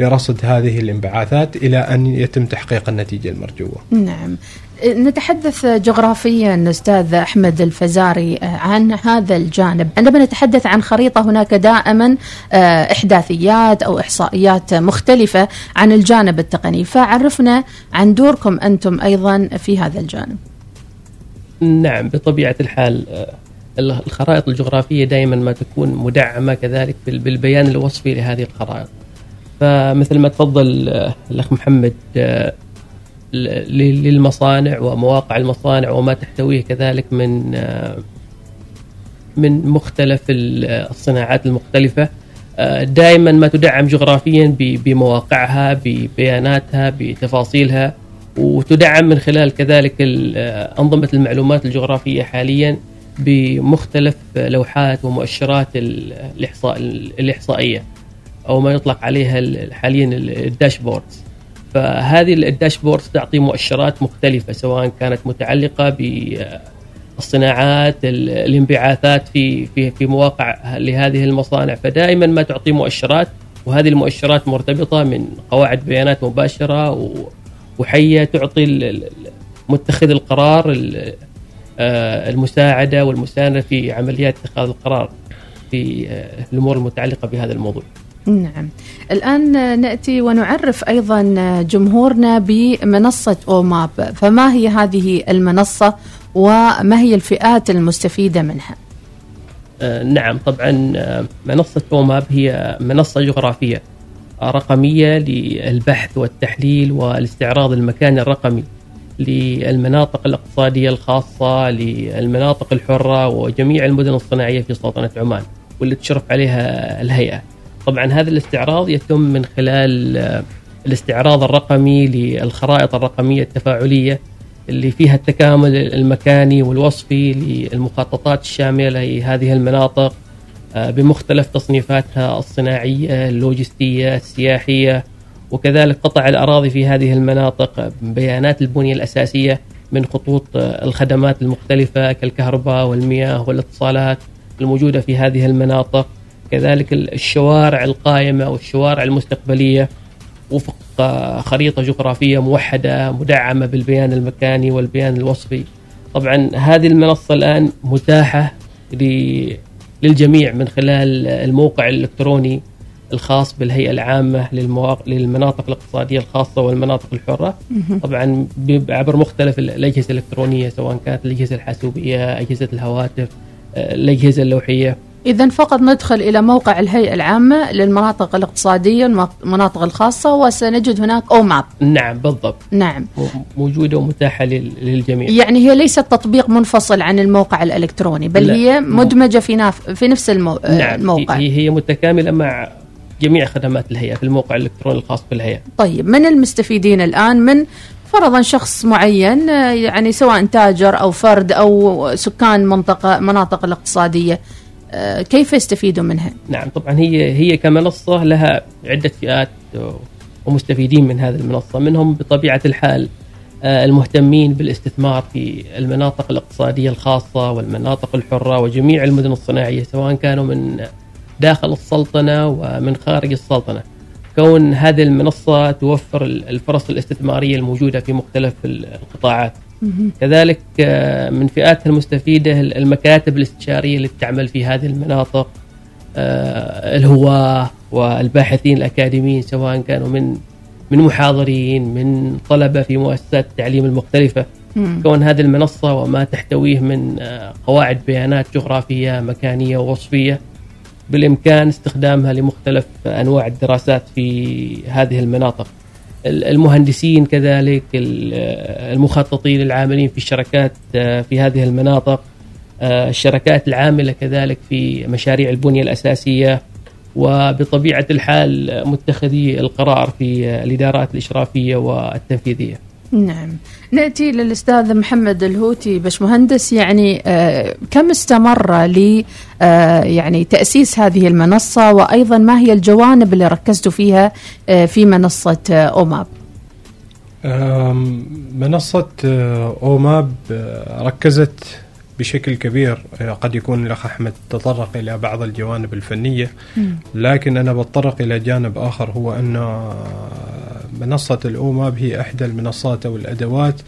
لرصد 0.00 0.40
هذه 0.42 0.78
الانبعاثات 0.78 1.56
إلى 1.56 1.78
أن 1.78 2.06
يتم 2.06 2.46
تحقيق 2.46 2.88
النتيجة 2.88 3.28
المرجوة. 3.28 3.76
نعم. 3.90 4.36
نتحدث 4.86 5.66
جغرافيا 5.66 6.64
أستاذ 6.70 7.14
أحمد 7.14 7.60
الفزاري 7.60 8.38
آه، 8.42 8.46
عن 8.46 8.92
هذا 8.92 9.36
الجانب، 9.36 9.88
عندما 9.98 10.18
نتحدث 10.18 10.66
عن 10.66 10.82
خريطة 10.82 11.20
هناك 11.20 11.54
دائما 11.54 12.16
آه، 12.52 12.92
إحداثيات 12.92 13.82
أو 13.82 13.98
إحصائيات 13.98 14.74
مختلفة 14.74 15.48
عن 15.76 15.92
الجانب 15.92 16.38
التقني، 16.38 16.84
فعرفنا 16.84 17.64
عن 17.92 18.14
دوركم 18.14 18.58
أنتم 18.60 19.00
أيضا 19.00 19.48
في 19.58 19.78
هذا 19.78 20.00
الجانب. 20.00 20.36
نعم 21.60 22.08
بطبيعة 22.08 22.56
الحال 22.60 23.06
آه، 23.08 23.34
الخرائط 23.78 24.48
الجغرافية 24.48 25.04
دائما 25.04 25.36
ما 25.36 25.52
تكون 25.52 25.94
مدعمة 25.94 26.54
كذلك 26.54 26.96
بالبيان 27.06 27.66
الوصفي 27.66 28.14
لهذه 28.14 28.42
الخرائط. 28.42 28.88
فمثل 29.60 30.18
ما 30.18 30.28
تفضل 30.28 30.88
الأخ 31.30 31.52
محمد 31.52 31.94
للمصانع 33.32 34.78
ومواقع 34.78 35.36
المصانع 35.36 35.90
وما 35.90 36.14
تحتويه 36.14 36.62
كذلك 36.62 37.12
من 37.12 37.50
من 39.36 39.66
مختلف 39.66 40.20
الصناعات 40.28 41.46
المختلفة. 41.46 42.08
دائما 42.82 43.32
ما 43.32 43.48
تدعم 43.48 43.86
جغرافيا 43.86 44.56
بمواقعها 44.58 45.80
ببياناتها 45.84 46.92
بتفاصيلها 46.98 47.94
وتدعم 48.36 49.08
من 49.08 49.18
خلال 49.18 49.54
كذلك 49.54 49.94
أنظمة 50.78 51.08
المعلومات 51.14 51.64
الجغرافية 51.64 52.22
حاليا 52.22 52.78
بمختلف 53.18 54.16
لوحات 54.36 55.04
ومؤشرات 55.04 55.68
الإحصاء 55.74 56.76
الإحصائية 57.20 57.84
أو 58.48 58.60
ما 58.60 58.72
يطلق 58.72 59.04
عليها 59.04 59.42
حاليا 59.72 60.10
الداشبوردز. 60.46 61.21
فهذه 61.74 62.32
الداشبورد 62.32 63.02
تعطي 63.14 63.38
مؤشرات 63.38 64.02
مختلفة 64.02 64.52
سواء 64.52 64.92
كانت 65.00 65.20
متعلقة 65.24 65.96
بالصناعات 67.18 67.96
الانبعاثات 68.04 69.28
في 69.28 69.66
في 69.66 69.90
في 69.90 70.06
مواقع 70.06 70.76
لهذه 70.76 71.24
المصانع. 71.24 71.74
فدائما 71.74 72.26
ما 72.26 72.42
تعطي 72.42 72.72
مؤشرات 72.72 73.28
وهذه 73.66 73.88
المؤشرات 73.88 74.48
مرتبطة 74.48 75.04
من 75.04 75.26
قواعد 75.50 75.84
بيانات 75.84 76.24
مباشرة 76.24 77.14
وحية 77.78 78.24
تعطي 78.24 78.92
متخذ 79.68 80.10
القرار 80.10 80.76
آه، 81.78 82.30
المساعدة 82.30 83.04
والمساندة 83.04 83.60
في 83.60 83.92
عمليات 83.92 84.36
اتخاذ 84.38 84.68
القرار 84.68 85.10
في 85.70 86.08
آه، 86.08 86.46
الأمور 86.52 86.76
المتعلقة 86.76 87.28
بهذا 87.28 87.52
الموضوع. 87.52 87.82
نعم. 88.26 88.68
الآن 89.10 89.52
نأتي 89.80 90.20
ونعرف 90.20 90.84
أيضا 90.88 91.22
جمهورنا 91.62 92.38
بمنصة 92.38 93.36
أوماب. 93.48 93.90
فما 94.14 94.52
هي 94.52 94.68
هذه 94.68 95.22
المنصة 95.28 95.94
وما 96.34 97.00
هي 97.00 97.14
الفئات 97.14 97.70
المستفيدة 97.70 98.42
منها؟ 98.42 98.76
آه 99.82 100.02
نعم 100.02 100.38
طبعا 100.38 100.92
آه، 100.96 101.24
منصة 101.46 101.82
أوماب 101.92 102.24
هي 102.30 102.76
منصة 102.80 103.20
جغرافية 103.20 103.82
رقمية 104.42 105.18
للبحث 105.18 106.18
والتحليل 106.18 106.92
والاستعراض 106.92 107.72
المكاني 107.72 108.20
الرقمي 108.20 108.64
للمناطق 109.18 110.20
الاقتصادية 110.26 110.88
الخاصة 110.88 111.70
للمناطق 111.70 112.72
الحرة 112.72 113.28
وجميع 113.28 113.84
المدن 113.84 114.14
الصناعية 114.14 114.62
في 114.62 114.74
سلطنة 114.74 115.10
عمان 115.16 115.42
واللي 115.80 115.94
تشرف 115.94 116.22
عليها 116.30 117.00
الهيئة. 117.02 117.42
طبعا 117.86 118.06
هذا 118.06 118.30
الاستعراض 118.30 118.88
يتم 118.88 119.20
من 119.20 119.44
خلال 119.44 120.16
آه، 120.16 120.42
الاستعراض 120.86 121.42
الرقمي 121.42 122.06
للخرائط 122.06 122.94
الرقمية 122.94 123.42
التفاعلية 123.42 124.20
اللي 124.68 124.90
فيها 124.90 125.14
التكامل 125.14 125.76
المكاني 125.76 126.62
والوصفي 126.62 127.32
للمخططات 127.32 128.42
الشاملة 128.42 128.88
لهذه 128.88 129.52
المناطق 129.52 130.14
آه، 130.74 130.90
بمختلف 130.90 131.46
تصنيفاتها 131.46 132.38
الصناعية 132.38 133.28
اللوجستية 133.28 134.16
السياحية 134.16 135.04
وكذلك 135.50 135.98
قطع 136.04 136.28
الأراضي 136.28 136.70
في 136.70 136.86
هذه 136.86 137.12
المناطق 137.12 137.92
بيانات 138.02 138.62
البنية 138.62 138.92
الأساسية 138.92 139.60
من 139.92 140.04
خطوط 140.04 140.44
آه، 140.56 140.84
الخدمات 140.84 141.42
المختلفة 141.42 142.12
كالكهرباء 142.12 142.86
والمياه 142.86 143.48
والاتصالات 143.48 144.18
الموجودة 144.60 145.00
في 145.00 145.16
هذه 145.16 145.46
المناطق. 145.46 146.06
كذلك 146.52 146.92
الشوارع 146.92 147.84
القائمة 147.84 148.50
والشوارع 148.50 149.02
المستقبلية 149.02 149.88
وفق 150.50 150.74
خريطة 151.40 151.82
جغرافية 151.82 152.42
موحدة 152.42 153.12
مدعمة 153.12 153.66
بالبيان 153.66 154.12
المكاني 154.12 154.70
والبيان 154.70 155.16
الوصفي. 155.16 155.64
طبعا 156.14 156.50
هذه 156.54 156.86
المنصة 156.86 157.34
الآن 157.34 157.72
متاحة 157.84 158.52
للجميع 160.02 160.52
من 160.52 160.68
خلال 160.68 161.26
الموقع 161.26 161.88
الإلكتروني 161.88 162.60
الخاص 163.12 163.58
بالهيئة 163.58 163.90
العامة 163.90 164.48
للمناطق 165.06 165.64
الاقتصادية 165.66 166.18
الخاصة 166.18 166.62
والمناطق 166.62 167.08
الحرة. 167.12 167.58
طبعا 168.02 168.46
عبر 168.88 169.16
مختلف 169.16 169.58
الأجهزة 169.58 170.10
الإلكترونية 170.10 170.68
سواء 170.68 171.00
كانت 171.06 171.26
الأجهزة 171.26 171.56
الحاسوبية 171.56 172.40
أجهزة 172.40 172.68
الهواتف 172.72 173.28
الأجهزة 173.76 174.42
اللوحية. 174.42 174.96
إذا 175.26 175.48
فقط 175.48 175.80
ندخل 175.80 176.14
إلى 176.14 176.42
موقع 176.42 176.80
الهيئة 176.80 177.14
العامة 177.14 177.72
للمناطق 177.72 178.34
الاقتصادية 178.34 179.06
المناطق 179.42 179.82
الخاصة 179.82 180.34
وسنجد 180.34 181.00
هناك 181.00 181.22
أو 181.32 181.42
ماب 181.42 181.64
نعم 181.80 182.18
بالضبط. 182.18 182.56
نعم. 182.70 183.06
موجودة 183.56 183.98
ومتاحة 183.98 184.44
لل- 184.44 184.72
للجميع. 184.82 185.30
يعني 185.30 185.58
هي 185.70 185.74
ليست 185.74 186.00
تطبيق 186.00 186.48
منفصل 186.50 187.02
عن 187.02 187.18
الموقع 187.18 187.62
الإلكتروني 187.62 188.28
بل 188.28 188.46
لا. 188.46 188.54
هي 188.54 188.80
مدمجة 188.80 189.38
في 189.38 189.56
ناف 189.56 189.90
في 189.90 190.08
نفس 190.08 190.30
المو... 190.30 190.58
نعم 190.68 191.00
الموقع. 191.00 191.34
هي 191.36 191.56
هي 191.56 191.70
متكاملة 191.70 192.30
مع 192.30 192.68
جميع 193.22 193.44
خدمات 193.44 193.90
الهيئة 193.90 194.14
في 194.14 194.22
الموقع 194.22 194.56
الإلكتروني 194.56 194.98
الخاص 194.98 195.24
بالهيئة. 195.30 195.60
طيب 195.76 196.06
من 196.08 196.26
المستفيدين 196.26 197.00
الآن؟ 197.00 197.40
من 197.40 197.64
فرضا 198.12 198.42
شخص 198.42 198.84
معين 198.84 199.50
آه، 199.50 199.72
يعني 199.72 200.12
سواء 200.12 200.44
تاجر 200.44 201.00
أو 201.00 201.10
فرد 201.10 201.52
أو 201.52 202.10
سكان 202.14 202.66
منطقة 202.66 203.18
مناطق 203.18 203.64
الاقتصادية. 203.64 204.34
آه، 204.34 204.38
كيف 205.22 205.52
يستفيدوا 205.52 206.04
منها؟ 206.04 206.32
نعم 206.48 206.68
طبعا 206.68 206.98
هي 206.98 207.32
هي 207.32 207.56
كمنصة 207.56 208.24
لها 208.24 208.62
عدة 208.84 209.08
فئات 209.08 209.48
ومستفيدين 210.46 211.04
من 211.04 211.20
هذه 211.20 211.34
المنصة 211.34 211.78
منهم 211.78 212.14
بطبيعة 212.14 212.60
الحال 212.64 213.08
آه، 213.64 213.84
المهتمين 213.84 214.54
بالاستثمار 214.54 215.22
في 215.32 215.64
المناطق 215.78 216.26
الاقتصادية 216.30 216.90
الخاصة 216.90 217.50
والمناطق 217.50 218.08
الحرة 218.14 218.58
وجميع 218.58 219.04
المدن 219.04 219.32
الصناعية 219.32 219.82
سواء 219.82 220.14
كانوا 220.14 220.44
من 220.44 220.86
داخل 221.40 221.72
السلطنة 221.72 222.46
ومن 222.46 222.96
خارج 222.96 223.32
السلطنة 223.32 223.82
كون 224.36 224.74
هذه 224.74 225.02
المنصة 225.02 225.70
توفر 225.70 226.24
الفرص 226.24 226.90
الاستثمارية 226.90 227.56
الموجودة 227.56 228.00
في 228.00 228.12
مختلف 228.12 228.54
القطاعات 228.64 229.52
كذلك 230.20 230.58
آه، 230.80 231.30
من 231.30 231.46
فئاتها 231.46 231.86
المستفيدة 231.90 232.60
المكاتب 232.60 233.36
الاستشارية 233.36 233.96
اللي 233.96 234.10
تعمل 234.20 234.48
في 234.48 234.64
هذه 234.64 234.86
المناطق 234.86 235.48
آه، 236.16 236.96
الهواة 236.96 237.70
والباحثين 237.92 238.76
الأكاديميين 238.76 239.42
سواء 239.42 239.80
كانوا 239.80 240.08
من 240.08 240.36
من 240.90 240.98
محاضرين 240.98 241.94
من 241.94 242.38
طلبة 242.48 242.82
في 242.82 242.96
مؤسسات 242.96 243.46
التعليم 243.50 243.84
المختلفة. 243.84 244.46
كون 245.02 245.22
هذه 245.22 245.40
المنصة 245.40 245.94
وما 245.94 246.24
تحتويه 246.24 246.80
من 246.80 247.16
آه، 247.20 247.52
قواعد 247.66 247.98
بيانات 248.06 248.46
جغرافية 248.54 249.20
مكانية 249.20 249.78
ووصفية 249.78 250.40
بالإمكان 251.10 251.68
استخدامها 251.68 252.32
لمختلف 252.32 252.86
أنواع 253.06 253.46
الدراسات 253.46 254.02
في 254.14 254.76
هذه 254.88 255.18
المناطق. 255.18 255.66
ال- 255.66 255.81
المهندسين 256.26 257.26
كذلك 257.26 257.82
ال- 257.94 258.34
المخططين 258.92 259.60
العاملين 259.60 260.08
في 260.08 260.16
الشركات 260.16 260.72
آه، 260.94 261.22
في 261.22 261.40
هذه 261.40 261.64
المناطق 261.64 262.22
آه، 262.80 263.08
الشركات 263.08 263.68
العاملة 263.68 264.12
كذلك 264.20 264.58
في 264.68 265.06
مشاريع 265.06 265.50
البنية 265.50 265.82
الأساسية 265.82 266.62
وبطبيعة 267.16 268.06
الحال 268.10 268.82
متخذي 268.88 269.60
القرار 269.60 270.12
في 270.18 270.48
الإدارات 270.64 271.12
الإشرافية 271.12 271.76
والتنفيذية. 271.76 272.78
نعم. 273.12 273.50
نأتي 273.92 274.32
للأستاذ 274.32 274.94
محمد 274.94 275.42
الهوتي 275.42 275.98
باشمهندس. 275.98 276.72
يعني 276.72 277.22
آه 277.26 277.76
كم 277.90 278.10
استمر 278.10 278.84
لي 278.84 279.24
آه 279.62 280.02
يعني 280.02 280.44
تأسيس 280.44 280.98
هذه 280.98 281.28
المنصة؟ 281.28 281.92
وأيضا 281.92 282.38
ما 282.38 282.58
هي 282.58 282.72
الجوانب 282.72 283.32
اللي 283.32 283.48
ركزتوا 283.48 283.92
فيها 283.92 284.32
آه 284.68 284.86
في 284.86 285.06
منصة 285.06 285.58
آه، 285.70 285.86
أوماب 289.82 290.32
آه، 290.50 291.02
ركزت 291.02 291.64
بشكل 292.18 292.54
كبير 292.54 293.04
آه، 293.20 293.32
قد 293.32 293.54
يكون 293.54 293.86
الأخ 293.86 294.06
أحمد 294.06 294.32
تطرق 294.50 294.96
إلى 294.96 295.18
بعض 295.18 295.42
الجوانب 295.42 295.94
الفنية 295.94 296.50
لكن 297.14 297.56
أنا 297.56 297.72
بتطرق 297.72 298.20
إلى 298.20 298.38
جانب 298.38 298.78
آخر 298.78 299.10
هو 299.10 299.32
أن 299.32 299.56
آه، 299.56 299.94
منصة 301.00 301.40
الأوماب 301.44 301.98
هي 301.98 302.20
إحدى 302.20 302.44
المنصات 302.44 303.06
أو 303.06 303.16
الأدوات 303.16 303.80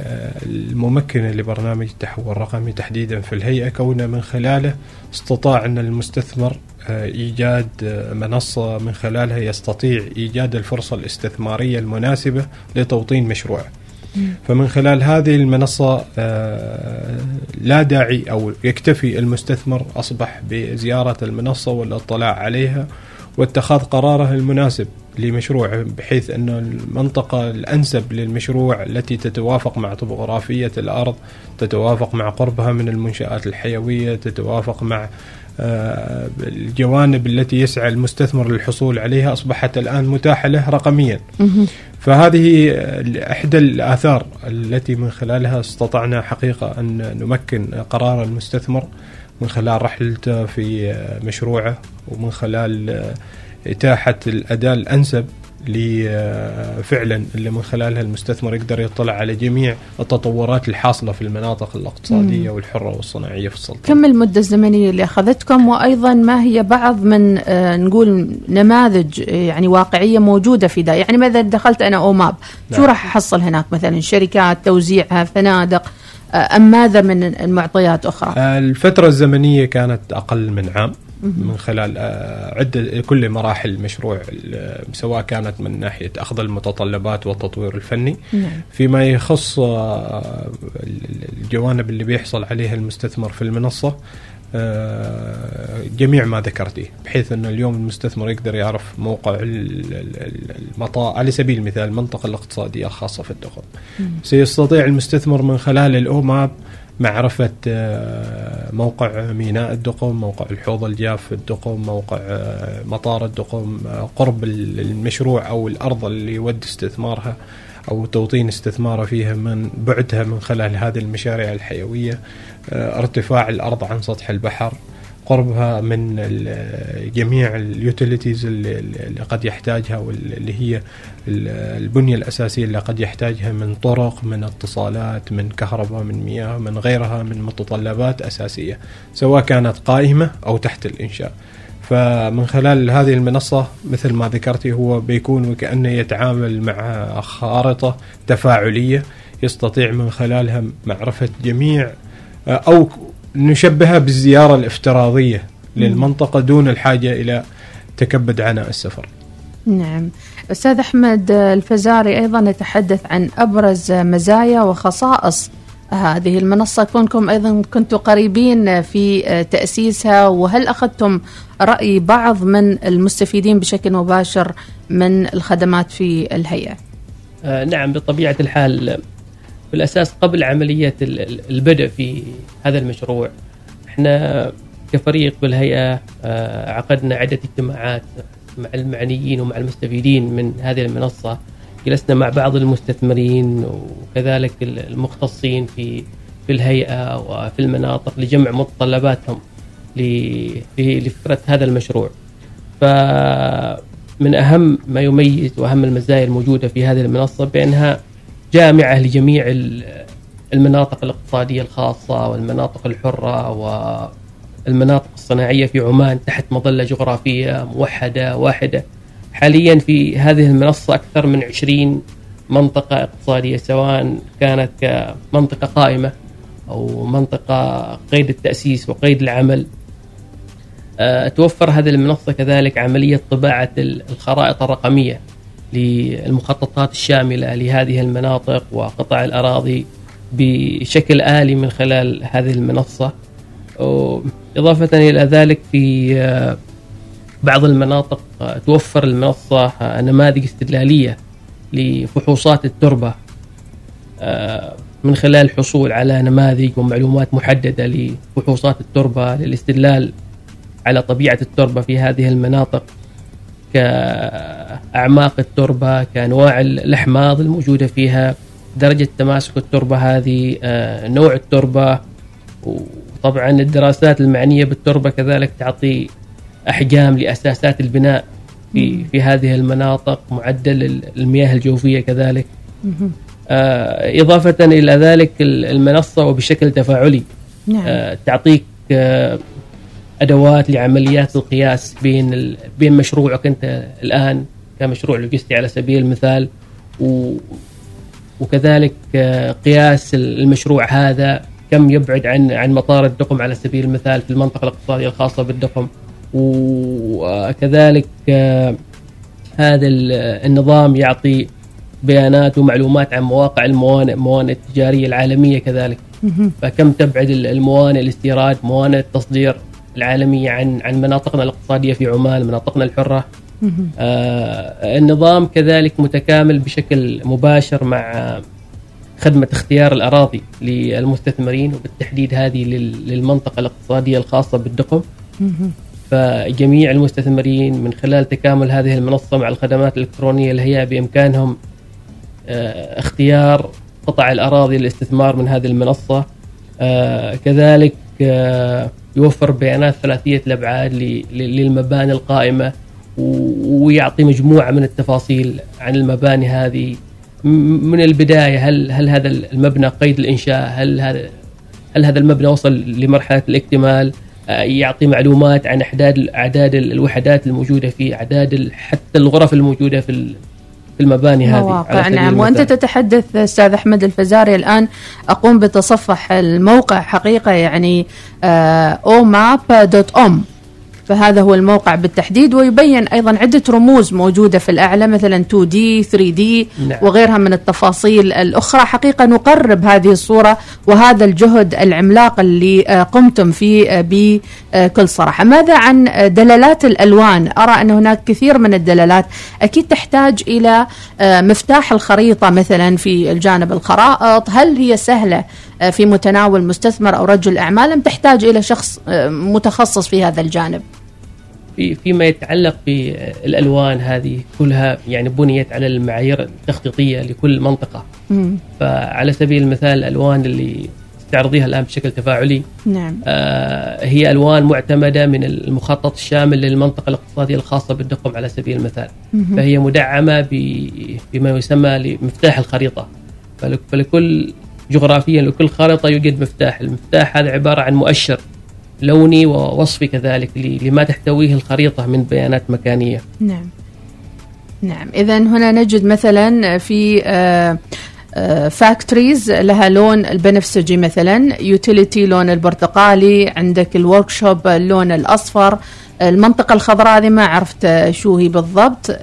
آه، 0.00 0.32
الممكنة 0.46 1.30
لبرنامج 1.30 1.88
التحول 1.88 2.32
الرقمي 2.32 2.72
تحديدا 2.72 3.20
في 3.20 3.34
الهيئة 3.34 3.68
كونه 3.68 4.06
من 4.06 4.22
خلاله 4.22 4.74
استطاع 5.14 5.64
أن 5.64 5.78
المستثمر 5.78 6.56
إيجاد 6.88 7.68
منصة 8.12 8.78
من 8.78 8.94
خلالها 8.94 9.38
يستطيع 9.38 10.04
إيجاد 10.16 10.56
الفرصة 10.56 10.96
الاستثمارية 10.96 11.78
المناسبة 11.78 12.46
لتوطين 12.76 13.28
مشروعه. 13.28 13.64
فمن 14.48 14.68
خلال 14.68 15.02
هذه 15.02 15.36
المنصة 15.36 16.04
آه، 16.18 17.18
لا 17.60 17.82
داعي 17.82 18.24
أو 18.30 18.52
يكتفي 18.64 19.18
المستثمر 19.18 19.86
أصبح 19.96 20.40
بزيارة 20.50 21.16
المنصة 21.24 21.72
والاطلاع 21.72 22.34
عليها 22.34 22.86
واتخاذ 23.38 23.78
قراره 23.78 24.32
المناسب 24.32 24.86
لمشروعه 25.18 25.82
بحيث 25.82 26.30
أن 26.30 26.48
المنطقة 26.48 27.50
الأنسب 27.50 28.12
للمشروع 28.12 28.82
التي 28.82 29.16
تتوافق 29.16 29.78
مع 29.78 29.94
طبوغرافية 29.94 30.72
الأرض 30.78 31.14
تتوافق 31.58 32.14
مع 32.14 32.28
قربها 32.28 32.72
من 32.72 32.88
المنشآت 32.88 33.46
الحيوية 33.46 34.14
تتوافق 34.14 34.82
مع 34.82 35.08
الجوانب 36.46 37.26
التي 37.26 37.60
يسعى 37.60 37.88
المستثمر 37.88 38.48
للحصول 38.52 38.98
عليها 38.98 39.32
أصبحت 39.32 39.78
الآن 39.78 40.04
متاحة 40.04 40.48
له 40.48 40.70
رقميا. 40.70 41.20
فهذه 42.00 42.72
إحدى 43.32 43.58
الآثار 43.58 44.26
التي 44.46 44.94
من 44.94 45.10
خلالها 45.10 45.60
استطعنا 45.60 46.22
حقيقة 46.22 46.80
أن 46.80 47.16
نمكن 47.20 47.66
قرار 47.90 48.22
المستثمر 48.22 48.86
من 49.40 49.48
خلال 49.48 49.82
رحلته 49.82 50.46
في 50.46 50.94
مشروعه 51.24 51.78
ومن 52.08 52.30
خلال 52.30 53.04
إتاحة 53.66 54.18
الأداة 54.26 54.72
الأنسب 54.72 55.26
لفعلا 55.68 57.22
اللي 57.34 57.50
من 57.50 57.62
خلالها 57.62 58.02
المستثمر 58.02 58.54
يقدر 58.54 58.80
يطلع 58.80 59.12
على 59.12 59.34
جميع 59.34 59.74
التطورات 60.00 60.68
الحاصلة 60.68 61.12
في 61.12 61.22
المناطق 61.22 61.76
الاقتصادية 61.76 62.50
والحرة 62.50 62.96
والصناعية 62.96 63.48
في 63.48 63.54
السلطنة. 63.54 63.82
كم 63.84 64.04
المدة 64.04 64.40
الزمنية 64.40 64.90
اللي 64.90 65.04
أخذتكم؟ 65.04 65.68
وأيضا 65.68 66.14
ما 66.14 66.42
هي 66.42 66.62
بعض 66.62 67.04
من 67.04 67.38
آه 67.38 67.76
نقول 67.76 68.36
نماذج 68.48 69.22
آه، 69.28 69.34
يعني 69.34 69.68
واقعية 69.68 70.18
موجودة 70.18 70.68
في 70.68 70.82
ده 70.82 70.92
يعني 70.92 71.16
ماذا 71.16 71.40
دخلت 71.40 71.82
أنا 71.82 71.96
أوماب 71.96 72.34
شو 72.70 72.80
نعم. 72.80 72.90
راح 72.90 73.06
أحصل 73.06 73.40
هناك؟ 73.40 73.64
مثلا 73.72 74.00
شركات 74.00 74.58
توزيعها 74.64 75.24
فنادق 75.24 75.82
آه، 76.34 76.56
أم 76.56 76.70
ماذا 76.70 77.00
من 77.00 77.22
المعطيات 77.22 78.06
أخرى؟ 78.06 78.34
الفترة 78.58 79.06
الزمنية 79.06 79.64
كانت 79.64 80.12
أقل 80.12 80.50
من 80.50 80.70
عام. 80.74 80.92
من 81.22 81.54
خلال 81.58 81.94
آه، 81.98 82.58
عدة 82.58 83.00
كل 83.00 83.28
مراحل 83.28 83.68
المشروع 83.70 84.20
ال- 84.28 84.96
سواء 84.96 85.22
كانت 85.22 85.60
من 85.60 85.80
ناحية 85.80 86.12
أخذ 86.18 86.40
المتطلبات 86.40 87.26
والتطوير 87.26 87.74
الفني. 87.74 88.16
نعم. 88.32 88.50
فيما 88.72 89.06
يخص 89.06 89.58
آه، 89.58 90.50
الجوانب 91.42 91.90
اللي 91.90 92.04
بيحصل 92.04 92.44
عليها 92.44 92.74
المستثمر 92.74 93.32
في 93.32 93.42
المنصة 93.42 93.96
آه، 94.54 95.82
جميع 95.98 96.24
ما 96.24 96.40
ذكرتيه 96.40 96.86
بحيث 97.04 97.32
أن 97.32 97.46
اليوم 97.46 97.74
المستثمر 97.74 98.30
يقدر 98.30 98.54
يعرف 98.54 98.98
موقع 98.98 99.34
ال- 99.34 99.94
ال- 99.94 100.56
المطار 100.74 101.16
على 101.16 101.30
سبيل 101.30 101.58
المثال 101.58 101.82
المنطقة 101.88 102.26
الاقتصادية 102.26 102.86
الخاصة 102.86 103.22
في 103.22 103.30
الدخول. 103.30 103.64
سيستطيع 104.22 104.84
المستثمر 104.84 105.42
من 105.42 105.58
خلال 105.58 105.96
ال 105.96 106.07
Omap 106.07 106.50
معرفة 107.00 107.50
آه، 107.68 108.72
موقع 108.72 109.32
ميناء 109.32 109.72
الدقم 109.72 110.10
موقع 110.16 110.46
الحوض 110.50 110.84
الجاف 110.84 111.32
الدقم 111.32 111.70
موقع 111.82 112.16
آه، 112.20 112.82
مطار 112.84 113.24
الدقم 113.24 113.78
آه، 113.86 114.10
قرب 114.16 114.44
ال- 114.44 114.80
المشروع 114.80 115.48
أو 115.48 115.68
الأرض 115.68 116.04
اللي 116.04 116.34
يود 116.34 116.64
استثمارها 116.64 117.36
أو 117.90 118.06
توطين 118.06 118.48
استثماره 118.48 119.04
فيها 119.04 119.34
من 119.34 119.70
بعدها 119.86 120.24
من 120.24 120.40
خلال 120.40 120.76
هذه 120.76 120.98
المشاريع 120.98 121.52
الحيوية 121.52 122.18
ارتفاع 122.72 123.48
الأرض 123.48 123.84
عن 123.84 124.02
سطح 124.02 124.30
البحر. 124.30 124.72
قربها 125.26 125.80
من 125.80 126.16
جميع 127.14 127.56
ال 127.56 127.65
utilities 127.65 128.46
اللي, 128.46 128.82
قد 129.28 129.44
يحتاجها 129.44 129.96
واللي 129.98 130.54
هي 130.60 130.76
ال- 131.28 131.82
البنية 131.82 132.14
الأساسية 132.14 132.64
اللي 132.64 132.78
قد 132.78 133.00
يحتاجها 133.00 133.52
من 133.52 133.74
طرق 133.74 134.24
من 134.24 134.44
اتصالات 134.44 135.32
من 135.32 135.48
كهرباء 135.48 136.02
من 136.02 136.24
مياه 136.24 136.58
من 136.58 136.78
غيرها 136.78 137.22
من 137.22 137.42
متطلبات 137.42 138.22
أساسية 138.22 138.78
سواء 139.14 139.42
كانت 139.42 139.78
قائمة 139.78 140.30
أو 140.46 140.56
تحت 140.56 140.86
الإنشاء. 140.86 141.32
فمن 141.82 142.46
خلال 142.46 142.90
هذه 142.90 143.12
المنصة 143.14 143.66
مثل 143.90 144.12
ما 144.12 144.28
ذكرتي 144.28 144.72
هو 144.72 145.00
بيكون 145.00 145.50
وكأنه 145.50 145.88
يتعامل 145.88 146.60
مع 146.62 147.06
خارطة 147.20 147.96
تفاعلية 148.26 149.02
يستطيع 149.42 149.90
من 149.92 150.10
خلالها 150.10 150.64
معرفة 150.86 151.28
جميع 151.44 151.90
أو 152.48 152.88
نشبهها 153.36 153.98
بالزيارة 153.98 154.54
الافتراضية 154.54 155.44
للمنطقة 155.76 156.40
دون 156.40 156.68
الحاجة 156.68 157.12
إلى 157.12 157.42
تكبد 157.96 158.40
عناء 158.40 158.68
السفر. 158.68 159.08
نعم. 159.66 160.08
أستاذ 160.50 160.78
أحمد 160.78 161.30
الفزاري 161.30 162.18
أيضا 162.18 162.40
نتحدث 162.40 163.00
عن 163.10 163.28
أبرز 163.38 163.92
مزايا 163.92 164.62
وخصائص 164.62 165.50
هذه 165.90 166.38
المنصة. 166.38 166.84
كونكم 166.84 167.30
أيضا 167.30 167.62
كنتم 167.74 167.96
قريبين 167.96 168.82
في 168.82 169.22
تأسيسها 169.50 170.28
وهل 170.28 170.66
أخذتم 170.66 171.20
رأي 171.60 171.98
بعض 171.98 172.44
من 172.44 172.84
المستفيدين 172.84 173.58
بشكل 173.58 173.92
مباشر 173.92 174.52
من 174.90 175.34
الخدمات 175.34 175.90
في 175.90 176.36
الهيئة؟ 176.36 176.76
آه 177.44 177.64
نعم 177.64 177.92
بطبيعة 177.92 178.36
الحال 178.40 179.00
بالأساس 179.72 180.12
قبل 180.12 180.44
عملية 180.44 180.94
البدء 181.50 181.86
في 181.86 182.22
هذا 182.62 182.78
المشروع 182.78 183.30
إحنا 183.88 184.52
كفريق 184.92 185.34
بالهيئة 185.42 186.00
آه 186.24 186.70
عقدنا 186.72 187.14
عدة 187.14 187.38
اجتماعات 187.44 188.02
مع 188.58 188.68
المعنيين 188.74 189.40
ومع 189.40 189.56
المستفيدين 189.56 190.36
من 190.36 190.52
هذه 190.60 190.82
المنصة 190.82 191.38
جلسنا 191.86 192.14
مع 192.14 192.28
بعض 192.28 192.56
المستثمرين 192.56 193.64
وكذلك 193.64 194.52
المختصين 194.62 195.66
في 195.66 196.04
في 196.46 196.52
الهيئة 196.52 197.18
وفي 197.18 197.58
المناطق 197.58 198.12
لجمع 198.18 198.50
متطلباتهم 198.50 199.40
لفكرة 200.78 201.38
هذا 201.46 201.64
المشروع. 201.64 202.10
فمن 202.80 204.34
أهم 204.34 204.78
ما 204.88 205.00
يميز 205.00 205.58
وأهم 205.58 205.84
المزايا 205.84 206.24
الموجودة 206.24 206.68
في 206.68 206.86
هذه 206.86 207.00
المنصة 207.00 207.44
بأنها 207.44 208.00
جامعة 208.52 208.98
لجميع 208.98 209.44
المناطق 210.54 211.04
الاقتصادية 211.04 211.62
الخاصة 211.62 212.28
والمناطق 212.28 212.86
الحرة 212.86 213.50
والمناطق 214.66 215.08
الصناعية 215.14 215.66
في 215.66 215.80
عمان 215.80 216.24
تحت 216.24 216.44
مظلة 216.50 216.84
جغرافية 216.84 217.68
موحدة 217.74 218.36
واحدة. 218.36 218.84
حاليا 219.32 219.78
في 219.78 220.18
هذه 220.18 220.46
المنصة 220.46 220.94
أكثر 220.94 221.26
من 221.26 221.44
20 221.44 222.02
منطقة 222.50 222.96
اقتصادية 223.02 223.56
سواء 223.56 224.18
كانت 224.40 224.70
كمنطقة 224.80 225.66
قائمة 225.66 226.12
أو 226.68 227.06
منطقة 227.06 227.94
قيد 228.12 228.28
التأسيس 228.28 228.88
وقيد 228.88 229.22
العمل. 229.22 229.66
آه، 231.00 231.28
توفر 231.28 231.70
هذه 231.70 231.88
المنصة 231.88 232.32
كذلك 232.32 232.78
عملية 232.78 233.20
طباعة 233.30 233.70
الخرائط 233.78 234.62
الرقمية. 234.62 235.20
للمخططات 235.72 236.92
الشاملة 236.92 237.54
لهذه 237.54 238.00
المناطق 238.00 238.64
وقطع 238.72 239.24
الأراضي 239.24 239.86
بشكل 240.32 241.20
آلي 241.20 241.54
من 241.54 241.70
خلال 241.70 242.20
هذه 242.30 242.52
المنصة. 242.52 243.12
إضافة 244.56 245.10
إلى 245.10 245.20
ذلك 245.20 245.58
في 245.72 246.16
آه، 246.20 246.56
بعض 247.42 247.64
المناطق 247.64 248.20
آه، 248.40 248.58
توفر 248.58 249.04
المنصة 249.04 249.66
آه، 249.66 250.00
نماذج 250.00 250.44
استدلالية 250.44 251.16
لفحوصات 251.72 252.64
التربة 252.64 253.14
من 255.04 255.16
خلال 255.16 255.36
الحصول 255.46 255.92
على 255.92 256.22
نماذج 256.22 256.70
ومعلومات 256.76 257.34
محددة 257.34 257.86
لفحوصات 257.86 258.80
التربة 258.80 259.36
للاستدلال 259.36 260.12
على 260.86 261.02
طبيعة 261.02 261.38
التربة 261.42 261.80
في 261.80 261.98
هذه 261.98 262.28
المناطق 262.28 262.82
كأعماق 264.92 265.34
التربة 265.38 266.04
كأنواع 266.04 266.60
الأحماض 266.60 267.40
الموجودة 267.40 267.86
فيها 267.86 268.34
درجة 268.76 269.08
تماسك 269.18 269.56
التربة 269.56 269.96
هذه 269.96 270.56
نوع 271.08 271.34
التربة 271.34 272.00
وطبعا 272.62 273.50
الدراسات 273.50 274.20
المعنية 274.20 274.64
بالتربة 274.64 275.10
كذلك 275.10 275.50
تعطي 275.58 276.06
أحجام 276.68 277.18
لأساسات 277.18 277.80
البناء 277.80 278.24
في 278.72 279.04
في 279.04 279.22
هذه 279.22 279.54
المناطق 279.54 280.20
معدل 280.30 281.02
المياه 281.16 281.54
الجوفية 281.54 282.00
كذلك. 282.00 282.46
آه 283.48 284.20
إضافة 284.20 284.64
إلى 284.64 284.92
ذلك 284.92 285.32
المنصة 285.40 286.24
وبشكل 286.24 286.70
تفاعلي. 286.70 287.22
نعم. 287.66 287.82
آه 287.86 288.18
تعطيك 288.26 288.64
آه 288.92 289.38
أدوات 290.22 290.70
لعمليات 290.70 291.36
القياس 291.36 291.94
بين 292.02 292.56
بين 292.78 292.92
مشروعك 292.92 293.46
أنت 293.46 293.84
الآن 294.02 294.44
كمشروع 294.80 295.18
لوجستي 295.18 295.54
على 295.54 295.68
سبيل 295.68 295.98
المثال 295.98 296.48
و 297.00 297.32
وكذلك 298.40 298.92
آه، 299.14 299.52
قياس 299.52 300.14
المشروع 300.14 300.86
هذا 300.90 301.42
كم 301.70 301.90
يبعد 301.90 302.26
عن 302.26 302.52
عن 302.52 302.72
مطار 302.72 303.06
الدقم 303.06 303.42
على 303.42 303.54
سبيل 303.54 303.84
المثال 303.84 304.20
في 304.20 304.30
المنطقة 304.30 304.62
الاقتصادية 304.62 305.08
الخاصة 305.08 305.42
بالدقم. 305.42 305.88
وكذلك 306.34 308.06
آه، 308.28 308.74
هذا 309.56 309.86
النظام 310.46 310.96
يعطي 310.96 311.46
بيانات 312.02 312.58
ومعلومات 312.58 313.14
عن 313.14 313.22
مواقع 313.22 313.64
الموانئ 313.64 314.12
الموانئ 314.12 314.52
التجارية 314.52 315.06
العالمية 315.06 315.58
كذلك. 315.58 315.98
فكم 316.62 316.92
تبعد 316.92 317.30
الموانئ 317.30 318.00
الاستيراد 318.00 318.56
موانئ 318.62 318.98
التصدير 318.98 319.56
العالمية 319.96 320.50
عن 320.50 320.80
عن 320.84 321.00
مناطقنا 321.00 321.42
الاقتصادية 321.42 321.92
في 321.92 322.06
عمان 322.06 322.46
مناطقنا 322.46 322.84
الحرة. 322.84 323.24
آه 323.98 324.98
النظام 324.98 325.46
كذلك 325.46 326.00
متكامل 326.00 326.58
بشكل 326.58 327.20
مباشر 327.24 327.84
مع 327.84 328.38
خدمة 329.18 329.48
اختيار 329.52 329.92
الأراضي 329.92 330.42
للمستثمرين 330.62 331.74
وبالتحديد 331.74 332.34
هذه 332.34 332.64
للمنطقة 333.06 333.60
الاقتصادية 333.60 334.18
الخاصة 334.18 334.58
بالدقم. 334.58 335.00
فجميع 336.10 336.90
المستثمرين 336.90 337.74
من 337.84 337.92
خلال 337.92 338.28
تكامل 338.28 338.70
هذه 338.70 338.98
المنصة 338.98 339.36
مع 339.36 339.48
الخدمات 339.48 339.96
الإلكترونية 339.96 340.50
اللي 340.50 340.62
هي 340.62 340.86
بإمكانهم 340.86 341.56
آه، 342.48 342.98
اختيار 342.98 343.70
قطع 344.06 344.32
الأراضي 344.32 344.78
للاستثمار 344.78 345.36
من 345.36 345.48
هذه 345.48 345.66
المنصة. 345.66 346.24
آه، 346.80 347.34
كذلك 347.34 347.94
آه، 348.22 348.90
يوفر 349.16 349.50
بيانات 349.50 349.94
ثلاثية 349.94 350.42
الأبعاد 350.46 350.94
للمباني 351.32 352.12
القائمة. 352.12 352.72
ويعطي 353.18 354.24
مجموعة 354.24 354.70
من 354.70 354.82
التفاصيل 354.82 355.60
عن 355.80 355.96
المباني 355.96 356.48
هذه. 356.48 356.96
من 357.44 358.00
البداية 358.00 358.68
هل 358.68 358.92
هل 358.92 359.08
هذا 359.08 359.28
المبنى 359.28 359.86
قيد 359.86 360.18
الإنشاء؟ 360.18 360.72
هل 360.74 361.00
هذا 361.00 361.28
هل 361.96 362.04
هذا 362.04 362.18
المبنى 362.18 362.46
وصل 362.46 362.72
لمرحلة 362.72 363.42
الاكتمال؟ 363.48 364.12
يعطي 364.48 365.06
معلومات 365.06 365.66
عن 365.66 365.82
أعداد 365.82 366.28
اعداد 366.28 366.74
الوحدات 366.74 367.46
الموجودة 367.46 367.88
في 367.88 368.14
أعداد 368.14 368.70
حتى 368.72 369.18
الغرف 369.18 369.52
الموجودة 369.52 370.00
في 370.00 370.34
في 370.96 371.02
المباني 371.02 371.46
هذه 371.46 371.60
مواقع 371.60 372.08
نعم. 372.08 372.38
وأنت 372.38 372.60
تتحدث 372.60 373.36
أستاذ 373.36 373.72
أحمد 373.72 374.04
الفزاري 374.04 374.54
الآن. 374.54 374.88
أقوم 375.28 375.58
بتصفح 375.58 376.32
الموقع 376.32 377.00
حقيقة 377.00 377.50
يعني 377.50 378.06
اوماب 378.44 379.60
دوت 379.72 380.16
ام 380.16 380.44
فهذا 381.08 381.40
هو 381.40 381.54
الموقع 381.54 381.94
بالتحديد 381.94 382.54
ويبين 382.54 383.08
أيضا 383.08 383.30
عدة 383.30 383.62
رموز 383.68 384.12
موجودة 384.12 384.58
في 384.58 384.68
الأعلى 384.68 385.06
مثلا 385.06 385.44
2D 385.54 386.06
3D 386.16 386.40
نعم. 386.88 386.98
وغيرها 387.02 387.38
من 387.38 387.52
التفاصيل 387.52 388.32
الأخرى. 388.32 388.80
حقيقة 388.80 389.24
نقرب 389.26 389.84
هذه 389.84 390.10
الصورة 390.10 390.58
وهذا 390.86 391.24
الجهد 391.24 391.74
العملاق 391.74 392.40
اللي 392.40 392.84
آه، 392.88 393.02
قمتم 393.02 393.52
فيه 393.52 393.90
آه، 393.90 394.04
بكل 394.10 395.08
صراحة. 395.08 395.44
ماذا 395.44 395.76
عن 395.78 396.04
دلالات 396.34 396.84
الألوان؟ 396.84 397.52
أرى 397.58 397.80
أن 397.80 397.90
هناك 397.90 398.24
كثير 398.24 398.58
من 398.58 398.74
الدلالات. 398.74 399.26
أكيد 399.62 399.86
تحتاج 399.86 400.42
إلى 400.48 400.86
آه، 401.20 401.40
مفتاح 401.40 401.92
الخريطة 401.92 402.50
مثلا 402.50 402.96
في 402.96 403.32
الجانب 403.32 403.72
الخرائط. 403.72 404.50
هل 404.50 404.76
هي 404.76 404.96
سهلة؟ 404.96 405.44
في 405.90 406.06
متناول 406.06 406.62
مستثمر 406.62 407.16
أو 407.16 407.24
رجل 407.24 407.58
أعمال 407.58 407.92
أم 407.92 408.00
تحتاج 408.00 408.44
إلى 408.44 408.62
شخص 408.62 409.00
متخصص 409.28 410.08
في 410.08 410.24
هذا 410.24 410.40
الجانب 410.40 410.82
في 411.76 411.94
فيما 411.94 412.24
يتعلق 412.24 412.76
بالألوان 412.86 414.00
هذه 414.00 414.40
كلها 414.58 414.98
يعني 415.08 415.28
بنيت 415.28 415.72
على 415.72 415.86
المعايير 415.86 416.42
التخطيطية 416.42 417.22
لكل 417.22 417.60
منطقة 417.60 418.04
مم. 418.30 418.58
فعلى 418.80 419.32
سبيل 419.32 419.62
المثال 419.62 419.98
الألوان 419.98 420.44
اللي 420.44 420.88
تستعرضيها 421.18 421.66
الآن 421.66 421.84
بشكل 421.84 422.10
تفاعلي 422.10 422.62
نعم. 422.86 423.20
آه 423.24 424.04
هي 424.04 424.30
ألوان 424.30 424.62
معتمدة 424.62 425.26
من 425.26 425.44
المخطط 425.44 426.14
الشامل 426.14 426.60
للمنطقة 426.60 427.10
الاقتصادية 427.10 427.56
الخاصة 427.56 427.94
بالدقم 427.94 428.36
على 428.36 428.48
سبيل 428.48 428.76
المثال 428.76 429.08
مم. 429.32 429.56
فهي 429.56 429.78
مدعمة 429.78 430.40
بما 431.32 431.50
يسمى 431.50 431.98
لمفتاح 431.98 432.58
الخريطة 432.58 433.08
فلكل 433.58 434.52
جغرافيا 434.90 435.42
لكل 435.42 435.68
خارطه 435.68 436.08
يوجد 436.08 436.40
مفتاح. 436.40 436.80
المفتاح 436.80 437.36
هذا 437.36 437.50
عبارة 437.50 437.82
عن 437.82 437.94
مؤشر 437.94 438.40
لوني 439.02 439.46
ووصفي 439.46 440.06
كذلك 440.06 440.50
لما 440.82 441.04
تحتويه 441.04 441.54
الخريطة 441.54 442.06
من 442.06 442.22
بيانات 442.22 442.62
مكانية. 442.68 443.20
نعم. 443.40 443.68
نعم. 444.82 445.08
إذا 445.14 445.38
هنا 445.38 445.72
نجد 445.72 446.04
مثلا 446.04 446.78
في 446.78 447.22
factories 448.70 449.50
آه، 449.50 449.58
آه، 449.58 449.62
لها 449.62 449.88
لون 449.88 450.26
البنفسجي 450.26 450.96
مثلا 450.96 451.62
utility 451.62 452.26
لون 452.26 452.50
البرتقالي 452.50 453.52
عندك 453.56 453.96
ال 453.96 454.30
workshop 454.30 454.66
اللون 454.66 455.12
الأصفر 455.12 455.78
المنطقة 456.22 456.72
الخضراء 456.72 457.18
هذه 457.18 457.28
ما 457.28 457.44
عرفت 457.44 458.10
شو 458.10 458.36
هي 458.36 458.48
بالضبط. 458.48 459.16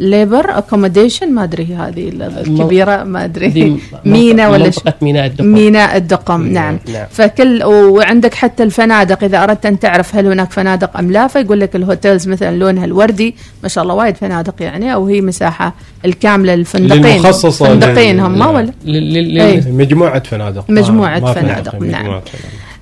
labour 0.00 0.58
accommodation 0.58 1.32
ما 1.34 1.44
أدري 1.44 1.64
هذه 1.74 2.08
الكبيرة 2.18 3.04
ما 3.04 3.24
أدري 3.24 3.48
دي 3.48 3.76
مينا 4.04 4.48
ولا 4.48 4.64
منطقة 4.64 4.94
ميناء 5.02 5.26
الدقم 5.26 5.46
ميناء 5.46 5.96
الدقم 5.96 6.42
نعم 6.46 6.78
نعم. 6.92 7.06
فكل 7.10 7.64
وعندك 7.64 8.34
حتى 8.34 8.62
الفنادق 8.62 9.24
إذا 9.24 9.42
أردت 9.42 9.66
أن 9.66 9.78
تعرف 9.78 10.16
هل 10.16 10.26
هناك 10.26 10.52
فنادق 10.52 10.98
أم 10.98 11.10
لا 11.12 11.26
فيقول 11.26 11.60
لك 11.60 11.76
ال 11.76 11.83
hotels 11.83 12.28
مثلا 12.28 12.56
لونها 12.56 12.84
الوردي 12.84 13.34
ما 13.62 13.68
شاء 13.68 13.84
الله 13.84 13.94
وايد 13.94 14.16
فنادق 14.16 14.54
يعني 14.62 14.94
أو 14.94 15.06
هي 15.06 15.20
مساحة 15.20 15.74
الكاملة 16.04 16.54
الفندقين 16.54 17.02
للمخصصة 17.06 17.66
فندقين 17.66 18.20
هم 18.20 18.40
ولا 18.40 18.72
لل- 18.84 19.14
لل- 19.14 19.40
أي. 19.40 19.56
لل- 19.60 19.74
مجموعة 19.74 20.22
فنادق 20.22 20.64
ما- 20.70 20.90
ما 20.90 21.32
فنادق، 21.32 21.74
نعم. 21.74 21.82
مجموعة 21.82 22.20
فنادق. 22.20 22.22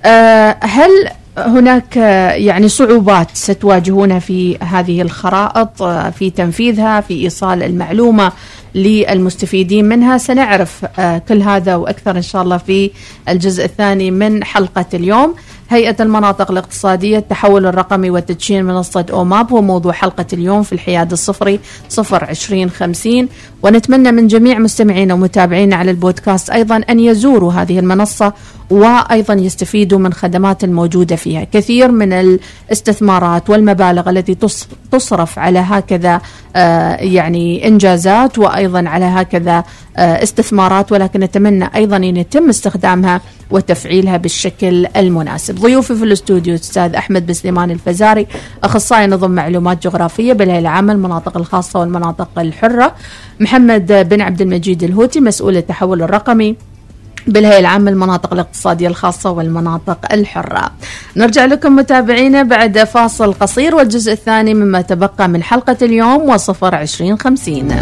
آه، 0.05 0.57
هل 0.61 0.89
هناك 1.37 1.97
آه، 1.97 2.31
يعني 2.31 2.67
صعوبات 2.67 3.27
ستواجهونها 3.33 4.19
في 4.19 4.57
هذه 4.57 5.01
الخرائط 5.01 5.81
آه، 5.81 6.09
في 6.09 6.29
تنفيذها 6.29 7.01
في 7.01 7.13
إيصال 7.13 7.63
المعلومة. 7.63 8.31
للمستفيدين 8.77 9.85
منها. 9.85 10.17
سنعرف 10.17 10.85
آه، 10.99 11.17
كل 11.17 11.41
هذا 11.41 11.75
وأكثر 11.75 12.17
إن 12.17 12.21
شاء 12.21 12.41
الله 12.41 12.57
في 12.57 12.91
الجزء 13.29 13.65
الثاني 13.65 14.11
من 14.11 14.43
حلقة 14.43 14.85
اليوم. 14.93 15.35
هيئة 15.69 15.95
المناطق 15.99 16.51
الاقتصادية 16.51 17.17
التحول 17.17 17.65
الرقمي 17.65 18.09
وتدشين 18.09 18.65
منصة 18.65 19.05
أوماب 19.11 19.51
هو 19.51 19.61
موضوع 19.61 19.91
حلقة 19.93 20.25
اليوم 20.33 20.63
في 20.63 20.73
الحياد 20.73 21.11
الصفري 21.11 21.59
صفر 21.89 22.23
عشرين 22.23 22.69
خمسين. 22.69 23.27
ونتمنى 23.63 24.11
من 24.11 24.27
جميع 24.27 24.59
مستمعينا 24.59 25.13
ومتابعينا 25.13 25.75
على 25.75 25.91
البودكاست 25.91 26.49
أيضا 26.49 26.75
أن 26.89 26.99
يزوروا 26.99 27.51
هذه 27.53 27.79
المنصة 27.79 28.33
وأيضا 28.69 29.33
يستفيدوا 29.33 29.99
من 29.99 30.13
خدمات 30.13 30.63
الموجودة 30.63 31.15
فيها. 31.15 31.43
كثير 31.43 31.91
من 31.91 32.13
الاستثمارات 32.13 33.49
والمبالغ 33.49 34.09
التي 34.09 34.35
تص- 34.35 34.67
تصرف 34.91 35.39
على 35.39 35.59
هكذا 35.59 36.21
يعني 36.99 37.67
إنجازات 37.67 38.37
وأيضا 38.37 38.89
على 38.89 39.05
هكذا 39.05 39.63
آه، 39.97 40.23
استثمارات 40.23 40.91
ولكن 40.91 41.19
نتمنى 41.19 41.69
أيضا 41.75 41.97
أن 41.97 42.17
يتم 42.17 42.49
استخدامها 42.49 43.21
وتفعيلها 43.51 44.17
بالشكل 44.17 44.87
المناسب. 44.95 45.55
ضيوفي 45.55 45.95
في 45.95 46.03
الاستوديو 46.03 46.53
الأستاذ 46.55 46.95
أحمد 46.95 47.25
بسليمان 47.27 47.71
الفزاري 47.71 48.27
أخصائي 48.63 49.07
نظم 49.07 49.31
معلومات 49.31 49.83
جغرافية 49.83 50.33
بالهيئة 50.33 50.59
العامة 50.59 50.93
المناطق 50.93 51.37
الخاصة 51.37 51.79
والمناطق 51.79 52.29
الحرة 52.37 52.95
محمد 53.39 54.07
بن 54.09 54.21
عبد 54.21 54.41
المجيد 54.41 54.83
الهوتي 54.83 55.19
مسؤول 55.19 55.57
التحول 55.57 56.01
الرقمي 56.01 56.55
بالهيئة 57.27 57.59
العامة 57.59 57.91
المناطق 57.91 58.33
الاقتصادية 58.33 58.87
الخاصة 58.87 59.31
والمناطق 59.31 60.13
الحرة. 60.13 60.71
نرجع 61.15 61.45
لكم 61.45 61.75
متابعينا 61.75 62.43
بعد 62.43 62.83
فاصل 62.83 63.33
قصير 63.33 63.75
والجزء 63.75 64.11
الثاني 64.11 64.53
مما 64.53 64.81
تبقى 64.81 65.29
من 65.29 65.43
حلقة 65.43 65.77
اليوم 65.81 66.29
وصفر 66.29 66.75
عشرين 66.75 67.19
خمسين. 67.19 67.81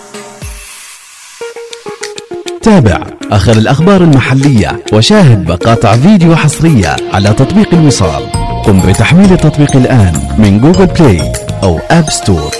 تابع 2.61 3.03
آخر 3.31 3.51
الأخبار 3.51 4.01
المحلية 4.01 4.83
وشاهد 4.93 5.49
مقاطع 5.51 5.95
فيديو 5.95 6.35
حصرية 6.35 6.95
على 7.13 7.29
تطبيق 7.29 7.73
الوصال 7.73 8.23
قم 8.65 8.79
بتحميل 8.79 9.33
التطبيق 9.33 9.75
الآن 9.75 10.13
من 10.37 10.59
Google 10.59 10.85
Play 10.85 11.31
أو 11.63 11.79
App 11.91 12.09
Store 12.09 12.51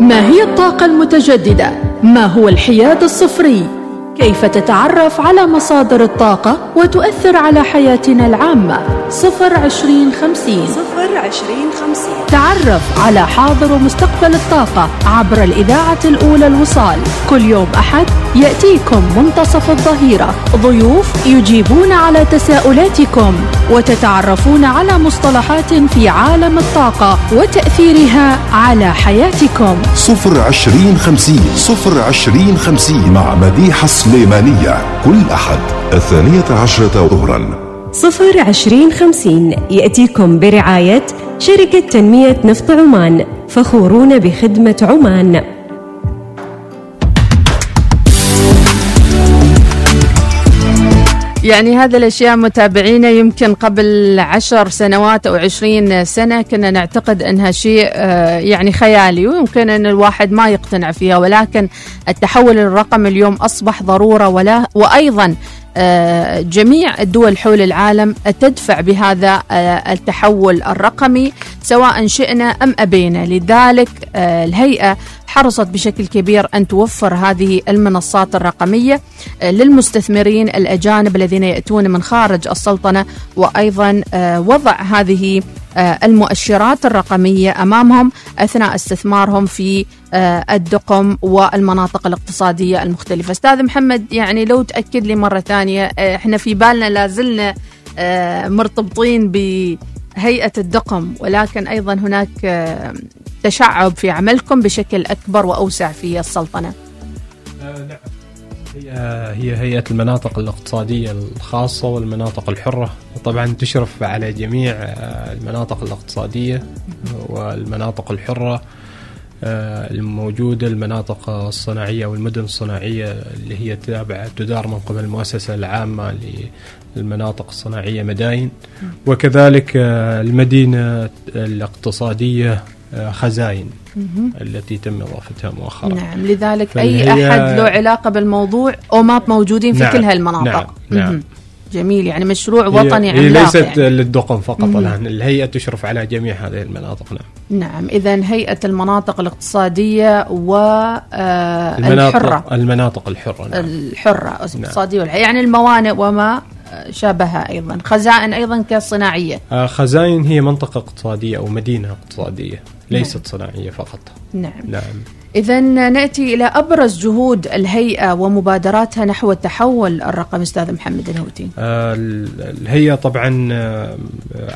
ما 0.00 0.28
هي 0.28 0.42
الطاقة 0.42 0.86
المتجددة؟ 0.86 1.70
ما 2.02 2.26
هو 2.26 2.48
الحياد 2.48 3.02
الصفري؟ 3.02 3.81
كيف 4.22 4.44
تتعرف 4.44 5.20
على 5.20 5.46
مصادر 5.46 6.02
الطاقة 6.02 6.58
وتؤثر 6.76 7.36
على 7.36 7.62
حياتنا 7.62 8.26
العامة؟ 8.26 8.78
صفر 9.10 9.54
عشرين 9.54 10.12
خمسين. 10.20 10.66
صفر 10.66 11.18
عشرين 11.18 11.70
خمسين. 11.80 12.26
تعرف 12.28 12.82
على 13.06 13.26
حاضر 13.26 13.72
ومستقبل 13.72 14.34
الطاقة 14.34 14.88
عبر 15.06 15.42
الإذاعة 15.44 15.98
الأولى 16.04 16.46
الوصال. 16.46 16.98
كل 17.30 17.42
يوم 17.42 17.66
أحد 17.74 18.06
يأتيكم 18.34 19.02
منتصف 19.16 19.70
الظهيرة. 19.70 20.34
ضيوف 20.56 21.26
يجيبون 21.26 21.92
على 21.92 22.24
تساؤلاتكم 22.24 23.34
وتتعرفون 23.70 24.64
على 24.64 24.98
مصطلحات 24.98 25.74
في 25.74 26.08
عالم 26.08 26.58
الطاقة 26.58 27.18
وتأثيرها 27.32 28.38
على 28.52 28.94
حياتكم. 28.94 29.76
صفر 29.96 30.40
عشرين 30.40 30.98
خمسين. 30.98 31.44
صفر 31.56 32.00
عشرين 32.00 32.56
خمسين 32.58 33.12
مع 33.12 33.34
مديحة 33.34 33.84
سليمانية 34.12 35.00
كل 35.04 35.30
أحد 35.32 35.58
الثانية 35.92 36.62
عشرة 36.62 37.06
ظهرا. 37.08 37.58
صفر 37.92 38.40
عشرين 38.40 38.92
خمسين 38.92 39.56
يأتيكم 39.70 40.38
برعاية 40.38 41.02
شركة 41.38 41.80
تنمية 41.80 42.36
نفط 42.44 42.70
عمان 42.70 43.24
فخورون 43.48 44.18
بخدمة 44.18 44.76
عمان. 44.82 45.44
يعني 51.42 51.76
هذه 51.76 51.96
الأشياء 51.96 52.36
متابعينا 52.36 53.10
يمكن 53.10 53.54
قبل 53.54 54.20
عشر 54.20 54.68
سنوات 54.68 55.26
أو 55.26 55.34
عشرين 55.34 56.04
سنة 56.04 56.42
كنا 56.42 56.70
نعتقد 56.70 57.22
أنها 57.22 57.50
شيء 57.50 57.90
آه، 57.92 58.38
يعني 58.38 58.72
خيالي 58.72 59.26
ويمكن 59.26 59.70
أن 59.70 59.86
الواحد 59.86 60.32
ما 60.32 60.48
يقتنع 60.48 60.92
فيها 60.92 61.16
ولكن 61.16 61.68
التحول 62.08 62.58
الرقمي 62.58 63.08
اليوم 63.08 63.34
أصبح 63.34 63.82
ضرورة 63.82 64.28
ولا 64.28 64.66
وأيضا 64.74 65.34
آه، 65.76 66.40
جميع 66.40 67.00
الدول 67.00 67.38
حول 67.38 67.60
العالم 67.60 68.14
تدفع 68.40 68.80
بهذا 68.80 69.42
آه، 69.50 69.92
التحول 69.92 70.62
الرقمي 70.62 71.32
سواء 71.62 72.06
شئنا 72.06 72.44
أم 72.44 72.74
أبينا. 72.78 73.26
لذلك 73.26 73.88
الهيئة 74.16 74.96
حرصت 75.32 75.66
بشكل 75.66 76.06
كبير 76.06 76.48
أن 76.54 76.68
توفر 76.68 77.14
هذه 77.14 77.60
المنصات 77.68 78.34
الرقمية 78.34 79.00
آه، 79.42 79.50
للمستثمرين 79.50 80.48
الأجانب 80.48 81.16
الذين 81.16 81.42
يأتون 81.44 81.90
من 81.90 82.02
خارج 82.02 82.48
السلطنة 82.48 83.06
وأيضا 83.36 84.02
آه، 84.14 84.40
وضع 84.40 84.82
هذه 84.82 85.42
آه، 85.76 85.98
المؤشرات 86.04 86.86
الرقمية 86.86 87.62
أمامهم 87.62 88.12
أثناء 88.38 88.74
استثمارهم 88.74 89.46
في 89.46 89.86
الدقم 90.50 91.16
والمناطق 91.22 92.06
الاقتصادية 92.06 92.82
المختلفة. 92.82 93.30
أستاذ 93.30 93.62
محمد 93.62 94.12
يعني 94.12 94.44
لو 94.44 94.62
تأكد 94.62 95.06
لي 95.06 95.16
مرة 95.16 95.40
ثانية 95.40 95.84
إحنا 95.98 96.36
في 96.36 96.54
بالنا 96.54 96.90
لازلنا 96.90 97.54
مرتبطين 98.48 99.30
بهيئة 99.30 100.52
الدقم 100.58 101.14
ولكن 101.20 101.66
أيضا 101.66 101.94
هناك 101.94 102.28
تشعب 103.42 103.96
في 103.96 104.10
عملكم 104.10 104.60
بشكل 104.60 105.06
أكبر 105.06 105.46
وأوسع 105.46 105.92
في 105.92 106.20
السلطنة. 106.20 106.72
نعم. 107.62 107.98
هي 108.74 108.90
هي 109.36 109.56
هيئة 109.56 109.84
المناطق 109.90 110.38
الاقتصادية 110.38 111.12
الخاصة 111.12 111.88
والمناطق 111.88 112.50
الحرة. 112.50 112.92
طبعا 113.24 113.46
تشرف 113.46 114.02
على 114.02 114.32
جميع 114.32 114.72
آه، 114.72 115.32
المناطق 115.32 115.82
الاقتصادية 115.82 116.62
والمناطق 117.28 118.10
الحرة. 118.12 118.62
آه، 119.44 119.90
الموجودة 119.90 120.66
المناطق 120.66 121.30
الصناعية 121.30 122.06
والمدن 122.06 122.44
الصناعية 122.44 123.06
اللي 123.10 123.60
هي 123.60 123.76
تابعة 123.76 124.28
تدار 124.36 124.66
من 124.68 124.78
قبل 124.78 125.00
المؤسسة 125.00 125.54
العامة 125.54 126.14
للمناطق 126.96 127.48
الصناعية 127.48 128.02
مداين. 128.02 128.50
وكذلك 129.06 129.72
آه، 129.76 130.20
المدينة 130.20 131.10
الاقتصادية 131.36 132.64
آه، 132.94 133.10
خزاين 133.10 133.70
التي 134.40 134.76
تم 134.78 135.02
إضافتها 135.02 135.50
مؤخرا 135.50 135.94
نعم 135.94 136.26
لذلك 136.26 136.68
فهي- 136.68 137.08
أحد 137.12 137.56
له 137.58 137.62
علاقة 137.62 138.10
بالموضوع 138.10 138.74
أو 138.92 139.02
ماب 139.02 139.22
موجودين 139.28 139.74
في 139.74 139.80
نعم، 139.82 139.92
كل 139.92 140.04
هالمناطق 140.04 140.74
نعم، 140.90 141.00
نعم. 141.12 141.22
جميل 141.72 142.06
يعني 142.06 142.24
مشروع 142.24 142.66
وطني 142.66 143.06
هي 143.12 143.18
عملاق 143.18 143.42
ليست 143.42 143.56
يعني. 143.78 143.90
للدقم 143.90 144.40
فقط 144.40 144.64
مم. 144.64 144.76
الآن 144.76 145.06
الهيئة 145.06 145.46
تشرف 145.46 145.84
على 145.86 146.06
جميع 146.06 146.34
هذه 146.34 146.62
المناطق 146.62 147.12
نعم 147.12 147.60
نعم 147.60 147.88
اذا 147.88 148.14
هيئة 148.24 148.58
المناطق 148.64 149.20
الاقتصادية 149.20 150.26
والحره 150.30 151.78
المناطق 151.78 152.52
المناطق 152.52 153.08
الحرة 153.08 153.48
نعم. 153.48 153.64
الحرة 153.64 154.28
الاقتصادية 154.28 155.04
والح- 155.04 155.14
يعني 155.14 155.40
الموانئ 155.40 155.94
وما 155.96 156.42
شابهها 156.90 157.48
أيضا. 157.50 157.78
خزائن 157.84 158.32
أيضا 158.32 158.64
كصناعية. 158.70 159.40
آه، 159.52 159.66
خزاين 159.66 160.24
هي 160.24 160.40
منطقة 160.40 160.78
اقتصادية 160.78 161.36
أو 161.38 161.46
مدينة 161.46 161.90
اقتصادية 161.90 162.62
ليست 162.90 163.26
صناعية 163.26 163.70
فقط. 163.70 164.00
نعم. 164.32 164.52
نعم. 164.68 164.82
إذا 165.36 165.60
نأتي 165.60 166.34
إلى 166.34 166.44
أبرز 166.44 166.98
جهود 166.98 167.46
الهيئة 167.46 168.12
ومبادراتها 168.12 169.04
نحو 169.04 169.32
التحول. 169.32 170.02
الرقمي 170.02 170.42
أستاذ 170.42 170.72
محمد 170.74 171.08
الهوتي. 171.08 171.48
آه، 171.58 171.94
ال- 171.94 172.56
الهيئة 172.62 172.94
طبعا 172.94 173.48
آه، 173.52 173.96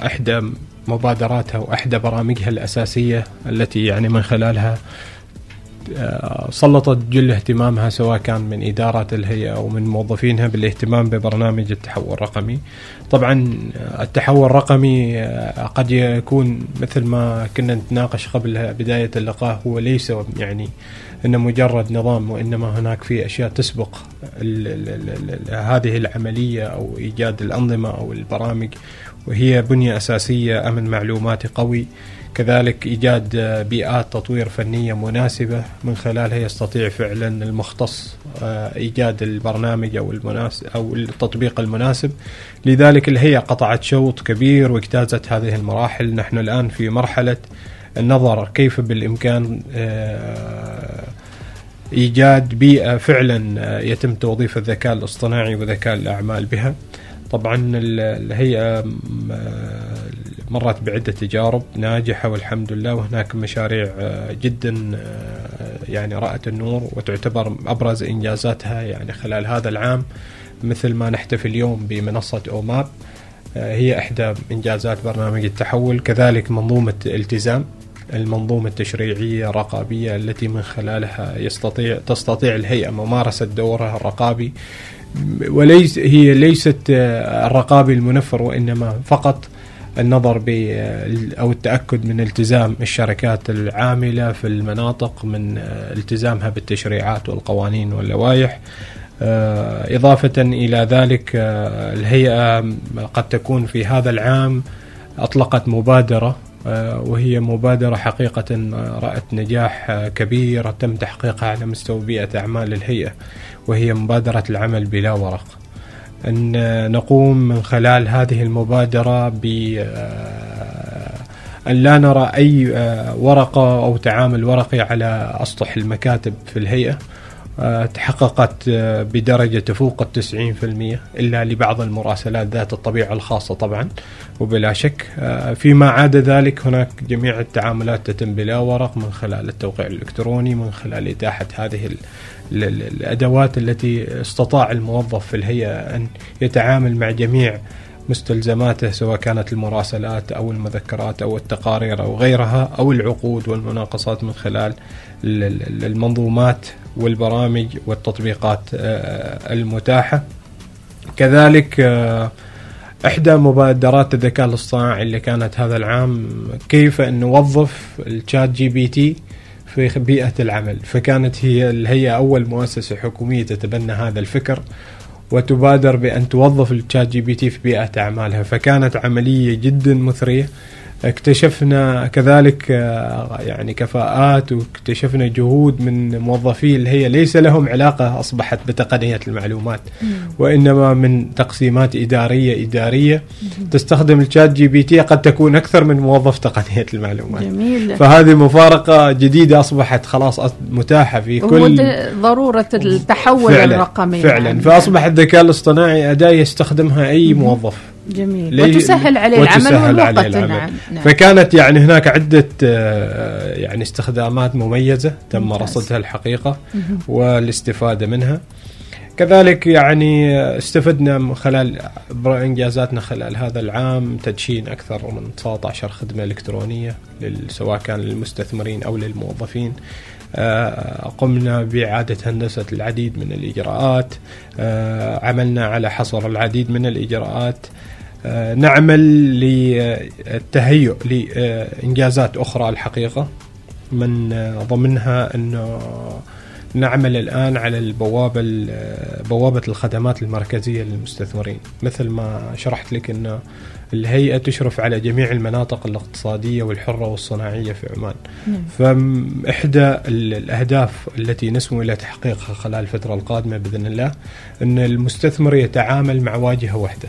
أحدى 0.06 0.40
مبادراتها 0.88 1.58
وأحدى 1.58 1.98
برامجها 1.98 2.48
الأساسية 2.48 3.24
التي 3.46 3.84
يعني 3.84 4.08
من 4.08 4.22
خلالها 4.22 4.72
آه، 4.72 4.76
سلطت 6.50 6.98
جل 7.10 7.30
اهتمامها 7.30 7.88
سواء 7.90 8.18
كان 8.18 8.40
من 8.40 8.62
إدارة 8.62 9.06
الهيئة 9.12 9.50
أو 9.56 9.68
من 9.68 9.82
موظفينها 9.82 10.46
بالاهتمام 10.46 11.06
ببرنامج 11.06 11.72
التحول 11.72 12.12
الرقمي. 12.12 12.58
طبعا 13.10 13.58
التحول 14.00 14.46
الرقمي 14.46 15.18
آه، 15.18 15.66
قد 15.66 15.90
يكون 15.90 16.60
مثل 16.80 17.04
ما 17.04 17.48
كنا 17.56 17.74
نتناقش 17.74 18.28
قبل 18.28 18.74
بداية 18.74 19.10
اللقاء 19.16 19.62
هو 19.66 19.78
ليس 19.78 20.12
يعني 20.36 20.68
انه 21.24 21.38
مجرد 21.38 21.92
نظام 21.92 22.30
وإنما 22.30 22.78
هناك 22.78 23.04
في 23.04 23.26
أشياء 23.26 23.48
تسبق 23.48 23.96
ال 24.42 24.66
ال 24.68 24.88
ال 24.88 25.30
ال 25.48 25.54
هذه 25.54 25.96
العملية 25.96 26.64
أو 26.64 26.94
إيجاد 26.98 27.42
الأنظمة 27.42 27.90
أو 27.90 28.12
البرامج. 28.12 28.68
وهي 29.26 29.62
بنية 29.62 29.96
أساسية 29.96 30.68
أمن 30.68 30.84
معلوماتي 30.84 31.48
قوي. 31.54 31.86
كذلك 32.36 32.86
إيجاد 32.86 33.36
بيئات 33.68 34.12
تطوير 34.12 34.48
فنية 34.48 34.92
مناسبة 34.92 35.62
من 35.84 35.96
خلالها 35.96 36.36
يستطيع 36.38 36.88
فعلا 36.88 37.28
المختص 37.44 38.14
آه، 38.42 38.76
إيجاد 38.76 39.22
البرنامج 39.22 39.96
أو 39.96 40.12
المناسب 40.12 40.66
أو 40.74 40.94
التطبيق 40.94 41.60
المناسب 41.60 42.10
لذلك 42.66 43.08
الهيئة 43.08 43.38
قطعت 43.38 43.82
شوط 43.82 44.20
كبير 44.20 44.72
واجتازت 44.72 45.32
هذه 45.32 45.54
المراحل 45.54 46.14
نحن 46.14 46.38
الآن 46.38 46.68
في 46.68 46.88
مرحلة 46.88 47.36
النظر 47.96 48.48
كيف 48.54 48.80
بالإمكان 48.80 49.60
آه، 49.74 51.04
إيجاد 51.92 52.54
بيئة 52.54 52.96
فعلا 52.96 53.54
آه، 53.58 53.80
يتم 53.80 54.14
توظيف 54.14 54.56
الذكاء 54.58 54.92
الاصطناعي 54.92 55.54
وذكاء 55.54 55.94
الأعمال 55.94 56.44
بها. 56.46 56.74
طبعا 57.30 57.54
ال- 57.56 58.00
الهيئة 58.30 58.84
مرت 60.50 60.82
بعدة 60.82 61.12
تجارب 61.12 61.62
ناجحة 61.76 62.28
والحمد 62.28 62.72
لله 62.72 62.94
وهناك 62.94 63.34
مشاريع 63.34 63.88
آه، 63.98 64.32
جدا 64.32 64.92
آه، 64.94 65.78
يعني 65.88 66.14
رأت 66.14 66.48
النور 66.48 66.82
وتعتبر 66.92 67.56
أبرز 67.66 68.02
إنجازاتها 68.02 68.82
يعني 68.82 69.12
خلال 69.12 69.46
هذا 69.46 69.68
العام. 69.68 70.04
مثل 70.64 70.94
ما 70.94 71.10
نحتفل 71.10 71.48
اليوم 71.48 71.86
بمنصة 71.88 72.42
أوماب 72.48 72.86
آه، 73.56 73.74
هي 73.74 73.98
إحدى 73.98 74.34
إنجازات 74.52 74.98
برنامج 75.04 75.44
التحول 75.44 76.00
كذلك 76.00 76.50
منظومة 76.50 76.94
التزام 77.06 77.64
المنظومة 78.14 78.68
التشريعية 78.68 79.50
الرقابية 79.50 80.16
التي 80.16 80.48
من 80.48 80.62
خلالها 80.62 81.38
يستطيع 81.38 81.98
تستطيع 82.06 82.54
الهيئة 82.54 82.90
ممارسة 82.90 83.46
دورها 83.46 83.96
الرقابي. 83.96 84.52
وليس 85.48 85.98
هي 85.98 86.34
ليست 86.34 86.76
الرقابي 86.88 87.92
المنفر 87.92 88.42
وإنما 88.42 89.00
فقط 89.04 89.48
النظر 89.98 90.38
ب 90.38 90.48
أو 91.38 91.52
التأكد 91.52 92.06
من 92.06 92.20
التزام 92.20 92.76
الشركات 92.80 93.50
العاملة 93.50 94.32
في 94.32 94.46
المناطق 94.46 95.24
من 95.24 95.58
آه، 95.58 95.92
التزامها 95.92 96.48
بالتشريعات 96.48 97.28
والقوانين 97.28 97.92
واللوائح. 97.92 98.60
آه، 99.22 99.96
إضافة 99.96 100.32
إلى 100.42 100.76
ذلك 100.76 101.32
آه، 101.36 101.92
الهيئة 101.92 102.60
قد 103.14 103.28
تكون 103.28 103.66
في 103.66 103.86
هذا 103.86 104.10
العام 104.10 104.62
أطلقت 105.18 105.68
مبادرة 105.68 106.36
آه، 106.66 107.00
وهي 107.00 107.40
مبادرة 107.40 107.96
حقيقة 107.96 108.56
رأت 109.02 109.24
نجاح 109.32 110.06
كبير 110.14 110.70
تم 110.70 110.96
تحقيقها 110.96 111.48
على 111.48 111.66
مستوى 111.66 112.00
بيئة 112.00 112.38
أعمال 112.38 112.72
الهيئة 112.72 113.12
وهي 113.66 113.94
مبادرة 113.94 114.44
العمل 114.50 114.84
بلا 114.84 115.12
ورق. 115.12 115.46
أن 116.28 116.92
نقوم 116.92 117.36
من 117.36 117.62
خلال 117.62 118.08
هذه 118.08 118.42
المبادرة 118.42 119.28
ب 119.28 119.74
آه، 119.78 121.16
أن 121.66 121.72
لا 121.72 121.98
نرى 121.98 122.30
أي 122.34 122.76
آه، 122.76 123.16
ورقة 123.16 123.84
أو 123.84 123.96
تعامل 123.96 124.44
ورقي 124.44 124.80
على 124.80 125.36
أسطح 125.40 125.76
المكاتب 125.76 126.34
في 126.46 126.58
الهيئة 126.58 126.98
آه، 127.60 127.86
تحققت 127.86 128.68
بدرجة 129.12 129.58
تفوق 129.58 130.02
التسعين 130.02 130.54
في 130.54 130.66
المية 130.66 131.00
إلا 131.18 131.44
لبعض 131.44 131.80
المراسلات 131.80 132.46
ذات 132.46 132.72
الطبيعة 132.72 133.12
الخاصة 133.12 133.54
طبعا. 133.54 133.88
وبلا 134.40 134.72
شك 134.72 135.06
فيما 135.54 135.90
عدا 135.90 136.20
ذلك 136.20 136.66
هناك 136.66 136.88
جميع 137.08 137.40
التعاملات 137.40 138.10
تتم 138.10 138.34
بلا 138.34 138.58
ورق 138.58 138.96
من 138.96 139.12
خلال 139.12 139.48
التوقيع 139.48 139.86
الإلكتروني 139.86 140.54
من 140.54 140.70
خلال 140.70 141.08
إتاحة 141.08 141.46
هذه 141.54 141.86
ال- 142.52 142.64
ال- 142.64 142.82
ال- 142.82 142.96
الأدوات 142.96 143.58
التي 143.58 144.20
استطاع 144.20 144.70
الموظف 144.70 145.26
في 145.26 145.36
الهيئة 145.36 145.68
أن 145.70 146.06
يتعامل 146.40 146.96
مع 146.96 147.10
جميع 147.10 147.58
مستلزماته 148.08 148.90
سواء 148.90 149.16
كانت 149.16 149.52
المراسلات 149.52 150.32
أو 150.32 150.50
المذكرات 150.52 151.22
أو 151.22 151.36
التقارير 151.36 152.02
أو 152.02 152.16
غيرها 152.16 152.70
أو 152.78 152.92
العقود 152.92 153.48
والمناقصات 153.48 154.24
من 154.24 154.32
خلال 154.32 154.74
ال- 155.24 155.44
ال- 155.44 155.84
المنظومات 155.84 156.66
والبرامج 156.96 157.66
والتطبيقات 157.86 158.60
آه، 158.74 159.52
المتاحة. 159.52 160.22
كذلك 161.16 161.80
آه، 161.80 162.30
إحدى 163.06 163.36
مبادرات 163.36 164.14
الذكاء 164.14 164.46
الاصطناعي 164.46 165.02
اللي 165.02 165.20
كانت 165.20 165.60
هذا 165.60 165.76
العام 165.76 166.28
كيف 166.68 167.00
ان 167.00 167.20
نوظف 167.20 167.82
ال 168.06 168.50
ChatGPT 168.50 169.16
في 169.76 169.98
بيئة 169.98 170.32
العمل، 170.40 170.76
فكانت 170.84 171.44
هي 171.44 171.70
الهيئه 171.70 172.10
أول 172.10 172.46
مؤسسة 172.46 172.96
حكومية 172.96 173.42
تتبنى 173.42 173.92
هذا 173.92 174.20
الفكر 174.20 174.62
وتبادر 175.30 175.96
بأن 175.96 176.28
توظف 176.28 176.72
ال 176.72 177.08
ChatGPT 177.08 177.50
في 177.50 177.58
بيئة 177.64 177.90
أعمالها 177.98 178.42
فكانت 178.42 178.96
عملية 178.96 179.54
جدا 179.54 179.94
مثرية. 179.94 180.48
اكتشفنا 181.04 182.06
كذلك 182.06 182.70
آه، 182.70 183.38
يعني 183.46 183.74
كفاءات 183.74 184.52
واكتشفنا 184.52 185.26
جهود 185.26 185.80
من 185.80 186.18
موظفي 186.18 186.76
الهيئة 186.76 187.08
ليس 187.08 187.36
لهم 187.36 187.68
علاقة 187.68 188.20
أصبحت 188.20 188.58
بتقنية 188.68 189.20
المعلومات 189.28 189.80
وإنما 190.38 190.94
من 190.94 191.34
تقسيمات 191.34 191.96
إدارية 191.96 192.64
إدارية 192.64 193.22
تستخدم 193.70 194.20
ال 194.20 194.52
ChatGPT 194.52 195.00
قد 195.00 195.22
تكون 195.22 195.56
أكثر 195.56 195.84
من 195.84 196.00
موظف 196.00 196.38
تقنية 196.38 196.86
المعلومات. 196.94 197.42
جميل. 197.42 197.96
فهذه 197.96 198.34
مفارقة 198.34 199.12
جديدة 199.12 199.60
أصبحت 199.60 200.06
خلاص 200.06 200.40
متاحة 200.70 201.20
في 201.20 201.40
كل 201.40 201.92
ضرورة 202.22 202.68
التحول 202.74 203.52
فعلا 203.52 203.74
الرقمي 203.74 204.22
فعلا. 204.22 204.52
نعم. 204.52 204.60
فأصبح 204.60 205.04
الذكاء 205.04 205.40
الاصطناعي 205.40 206.10
أداة 206.10 206.30
يستخدمها 206.30 207.08
أي 207.08 207.34
موظف. 207.34 207.95
جميل. 208.10 208.60
وتسهل 208.60 209.16
عليه 209.18 209.40
وتسهل 209.40 209.66
العمل 209.74 210.00
عليه 210.00 210.18
والوقت. 210.18 210.26
العمل. 210.26 210.48
نعم 210.48 210.70
نعم. 210.92 211.04
فكانت 211.04 211.54
يعني 211.54 211.80
هناك 211.80 212.06
عدة 212.08 212.48
آه، 212.62 213.54
يعني 213.54 213.82
استخدامات 213.82 214.54
مميزة 214.56 215.14
تم 215.30 215.42
ممتاز. 215.42 215.62
رصدها 215.62 215.96
الحقيقة 215.98 216.56
والاستفادة 217.08 218.06
منها. 218.06 218.40
كذلك 219.16 219.66
يعني 219.66 220.40
استفدنا 220.58 221.18
من 221.18 221.34
خلال 221.34 221.78
إنجازاتنا 222.26 223.00
خلال 223.00 223.36
هذا 223.36 223.60
العام 223.60 224.16
تدشين 224.16 224.68
أكثر 224.68 225.10
من 225.14 225.34
19 225.36 225.88
خدمة 225.88 226.24
إلكترونية 226.24 226.94
سواء 227.48 227.78
كان 227.78 228.00
للمستثمرين 228.00 228.82
أو 228.82 228.96
للموظفين. 228.96 229.72
آه، 230.34 231.12
قمنا 231.18 231.62
بإعادة 231.62 232.16
هندسة 232.26 232.64
العديد 232.72 233.18
من 233.18 233.32
الإجراءات. 233.32 234.14
آه، 234.60 235.26
عملنا 235.26 235.66
على 235.66 235.90
حصر 235.90 236.26
العديد 236.26 236.70
من 236.70 236.86
الإجراءات. 236.86 237.66
نعمل 238.56 239.00
للتهيؤ 239.40 240.96
لإنجازات 241.04 242.36
أخرى 242.36 242.68
الحقيقة. 242.68 243.28
من 243.92 244.32
آه، 244.32 244.62
ضمنها 244.62 245.34
أنه 245.34 245.78
نعمل 246.74 247.16
الآن 247.16 247.56
على 247.56 247.78
البوابه 247.78 248.40
ال- 248.40 249.22
بوابة 249.28 249.62
الخدمات 249.68 250.22
المركزية 250.22 250.82
للمستثمرين. 250.82 251.58
مثل 251.82 252.08
ما 252.08 252.52
شرحت 252.56 252.92
لك 252.92 253.10
ان 253.10 253.38
الهيئة 253.92 254.36
تشرف 254.38 254.80
على 254.80 255.00
جميع 255.00 255.30
المناطق 255.30 255.86
الاقتصادية 255.86 256.62
والحرة 256.62 257.06
والصناعية 257.08 257.72
في 257.72 257.88
عمان. 257.96 258.14
فاحدى 258.78 259.84
ال- 259.84 260.34
الأهداف 260.34 261.08
التي 261.18 261.50
نسمو 261.50 261.82
إلى 261.82 261.96
تحقيقها 261.96 262.54
خلال 262.54 262.80
الفترة 262.80 263.14
القادمة 263.14 263.56
بإذن 263.56 263.86
الله 263.86 264.12
أن 264.62 264.78
المستثمر 264.78 265.54
يتعامل 265.54 266.20
مع 266.20 266.34
واجهة 266.36 266.76
واحدة. 266.76 267.08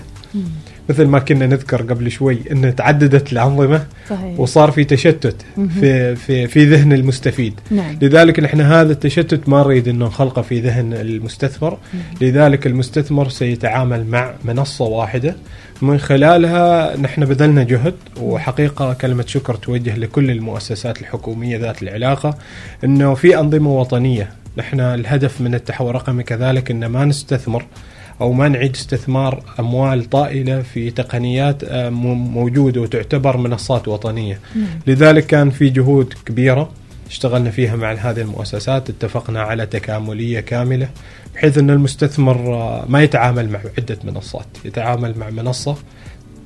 مثل 0.89 1.05
ما 1.05 1.19
كنا 1.19 1.47
نذكر 1.47 1.81
قبل 1.81 2.11
شوي 2.11 2.39
إن 2.51 2.75
تعددت 2.75 3.33
الأنظمة 3.33 3.85
صحيح. 4.09 4.39
وصار 4.39 4.71
في 4.71 4.83
تشتت 4.83 5.45
في 5.79 6.15
في 6.15 6.47
في 6.47 6.65
ذهن 6.65 6.93
المستفيد. 6.93 7.53
نعم. 7.71 7.97
لذلك 8.01 8.39
نحن 8.39 8.61
هذا 8.61 8.91
التشتت 8.91 9.49
ما 9.49 9.59
نريد 9.59 9.87
إنه 9.87 10.05
نخلقه 10.05 10.41
في 10.41 10.59
ذهن 10.59 10.93
المستثمر. 10.93 11.77
لذلك 12.21 12.67
المستثمر 12.67 13.29
سيتعامل 13.29 14.05
مع 14.05 14.33
منصة 14.43 14.85
واحدة. 14.85 15.35
من 15.81 15.97
خلالها 15.99 16.97
نحن 16.97 17.25
بذلنا 17.25 17.63
جهد 17.63 17.93
وحقيقة 18.21 18.93
كلمة 18.93 19.25
شكر 19.27 19.55
توجه 19.55 19.95
لكل 19.97 20.31
المؤسسات 20.31 21.01
الحكومية 21.01 21.57
ذات 21.57 21.83
العلاقة 21.83 22.37
إنه 22.83 23.13
في 23.13 23.39
أنظمة 23.39 23.79
وطنية. 23.79 24.29
نحن 24.57 24.79
الهدف 24.79 25.41
من 25.41 25.55
التحول 25.55 25.89
الرقمي 25.89 26.23
كذلك 26.23 26.71
إن 26.71 26.85
ما 26.85 27.05
نستثمر 27.05 27.65
أو 28.21 28.33
ما 28.33 28.47
نعيد 28.47 28.75
استثمار 28.75 29.43
أموال 29.59 30.09
طائلة 30.09 30.61
في 30.61 30.91
تقنيات 30.91 31.63
آه، 31.63 31.89
موجودة 31.89 32.81
وتعتبر 32.81 33.37
منصات 33.37 33.87
وطنية. 33.87 34.39
لذلك 34.87 35.25
كان 35.25 35.49
في 35.49 35.69
جهود 35.69 36.13
كبيرة 36.25 36.69
اشتغلنا 37.09 37.49
فيها 37.51 37.75
مع 37.75 37.93
هذه 37.93 38.21
المؤسسات 38.21 38.89
اتفقنا 38.89 39.41
على 39.41 39.65
تكاملية 39.65 40.39
كاملة 40.39 40.89
بحيث 41.35 41.57
أن 41.57 41.69
المستثمر 41.69 42.35
آه، 42.55 42.85
ما 42.89 43.03
يتعامل 43.03 43.49
مع 43.49 43.59
عدة 43.77 43.97
منصات 44.03 44.45
يتعامل 44.65 45.13
مع 45.19 45.29
منصة 45.29 45.75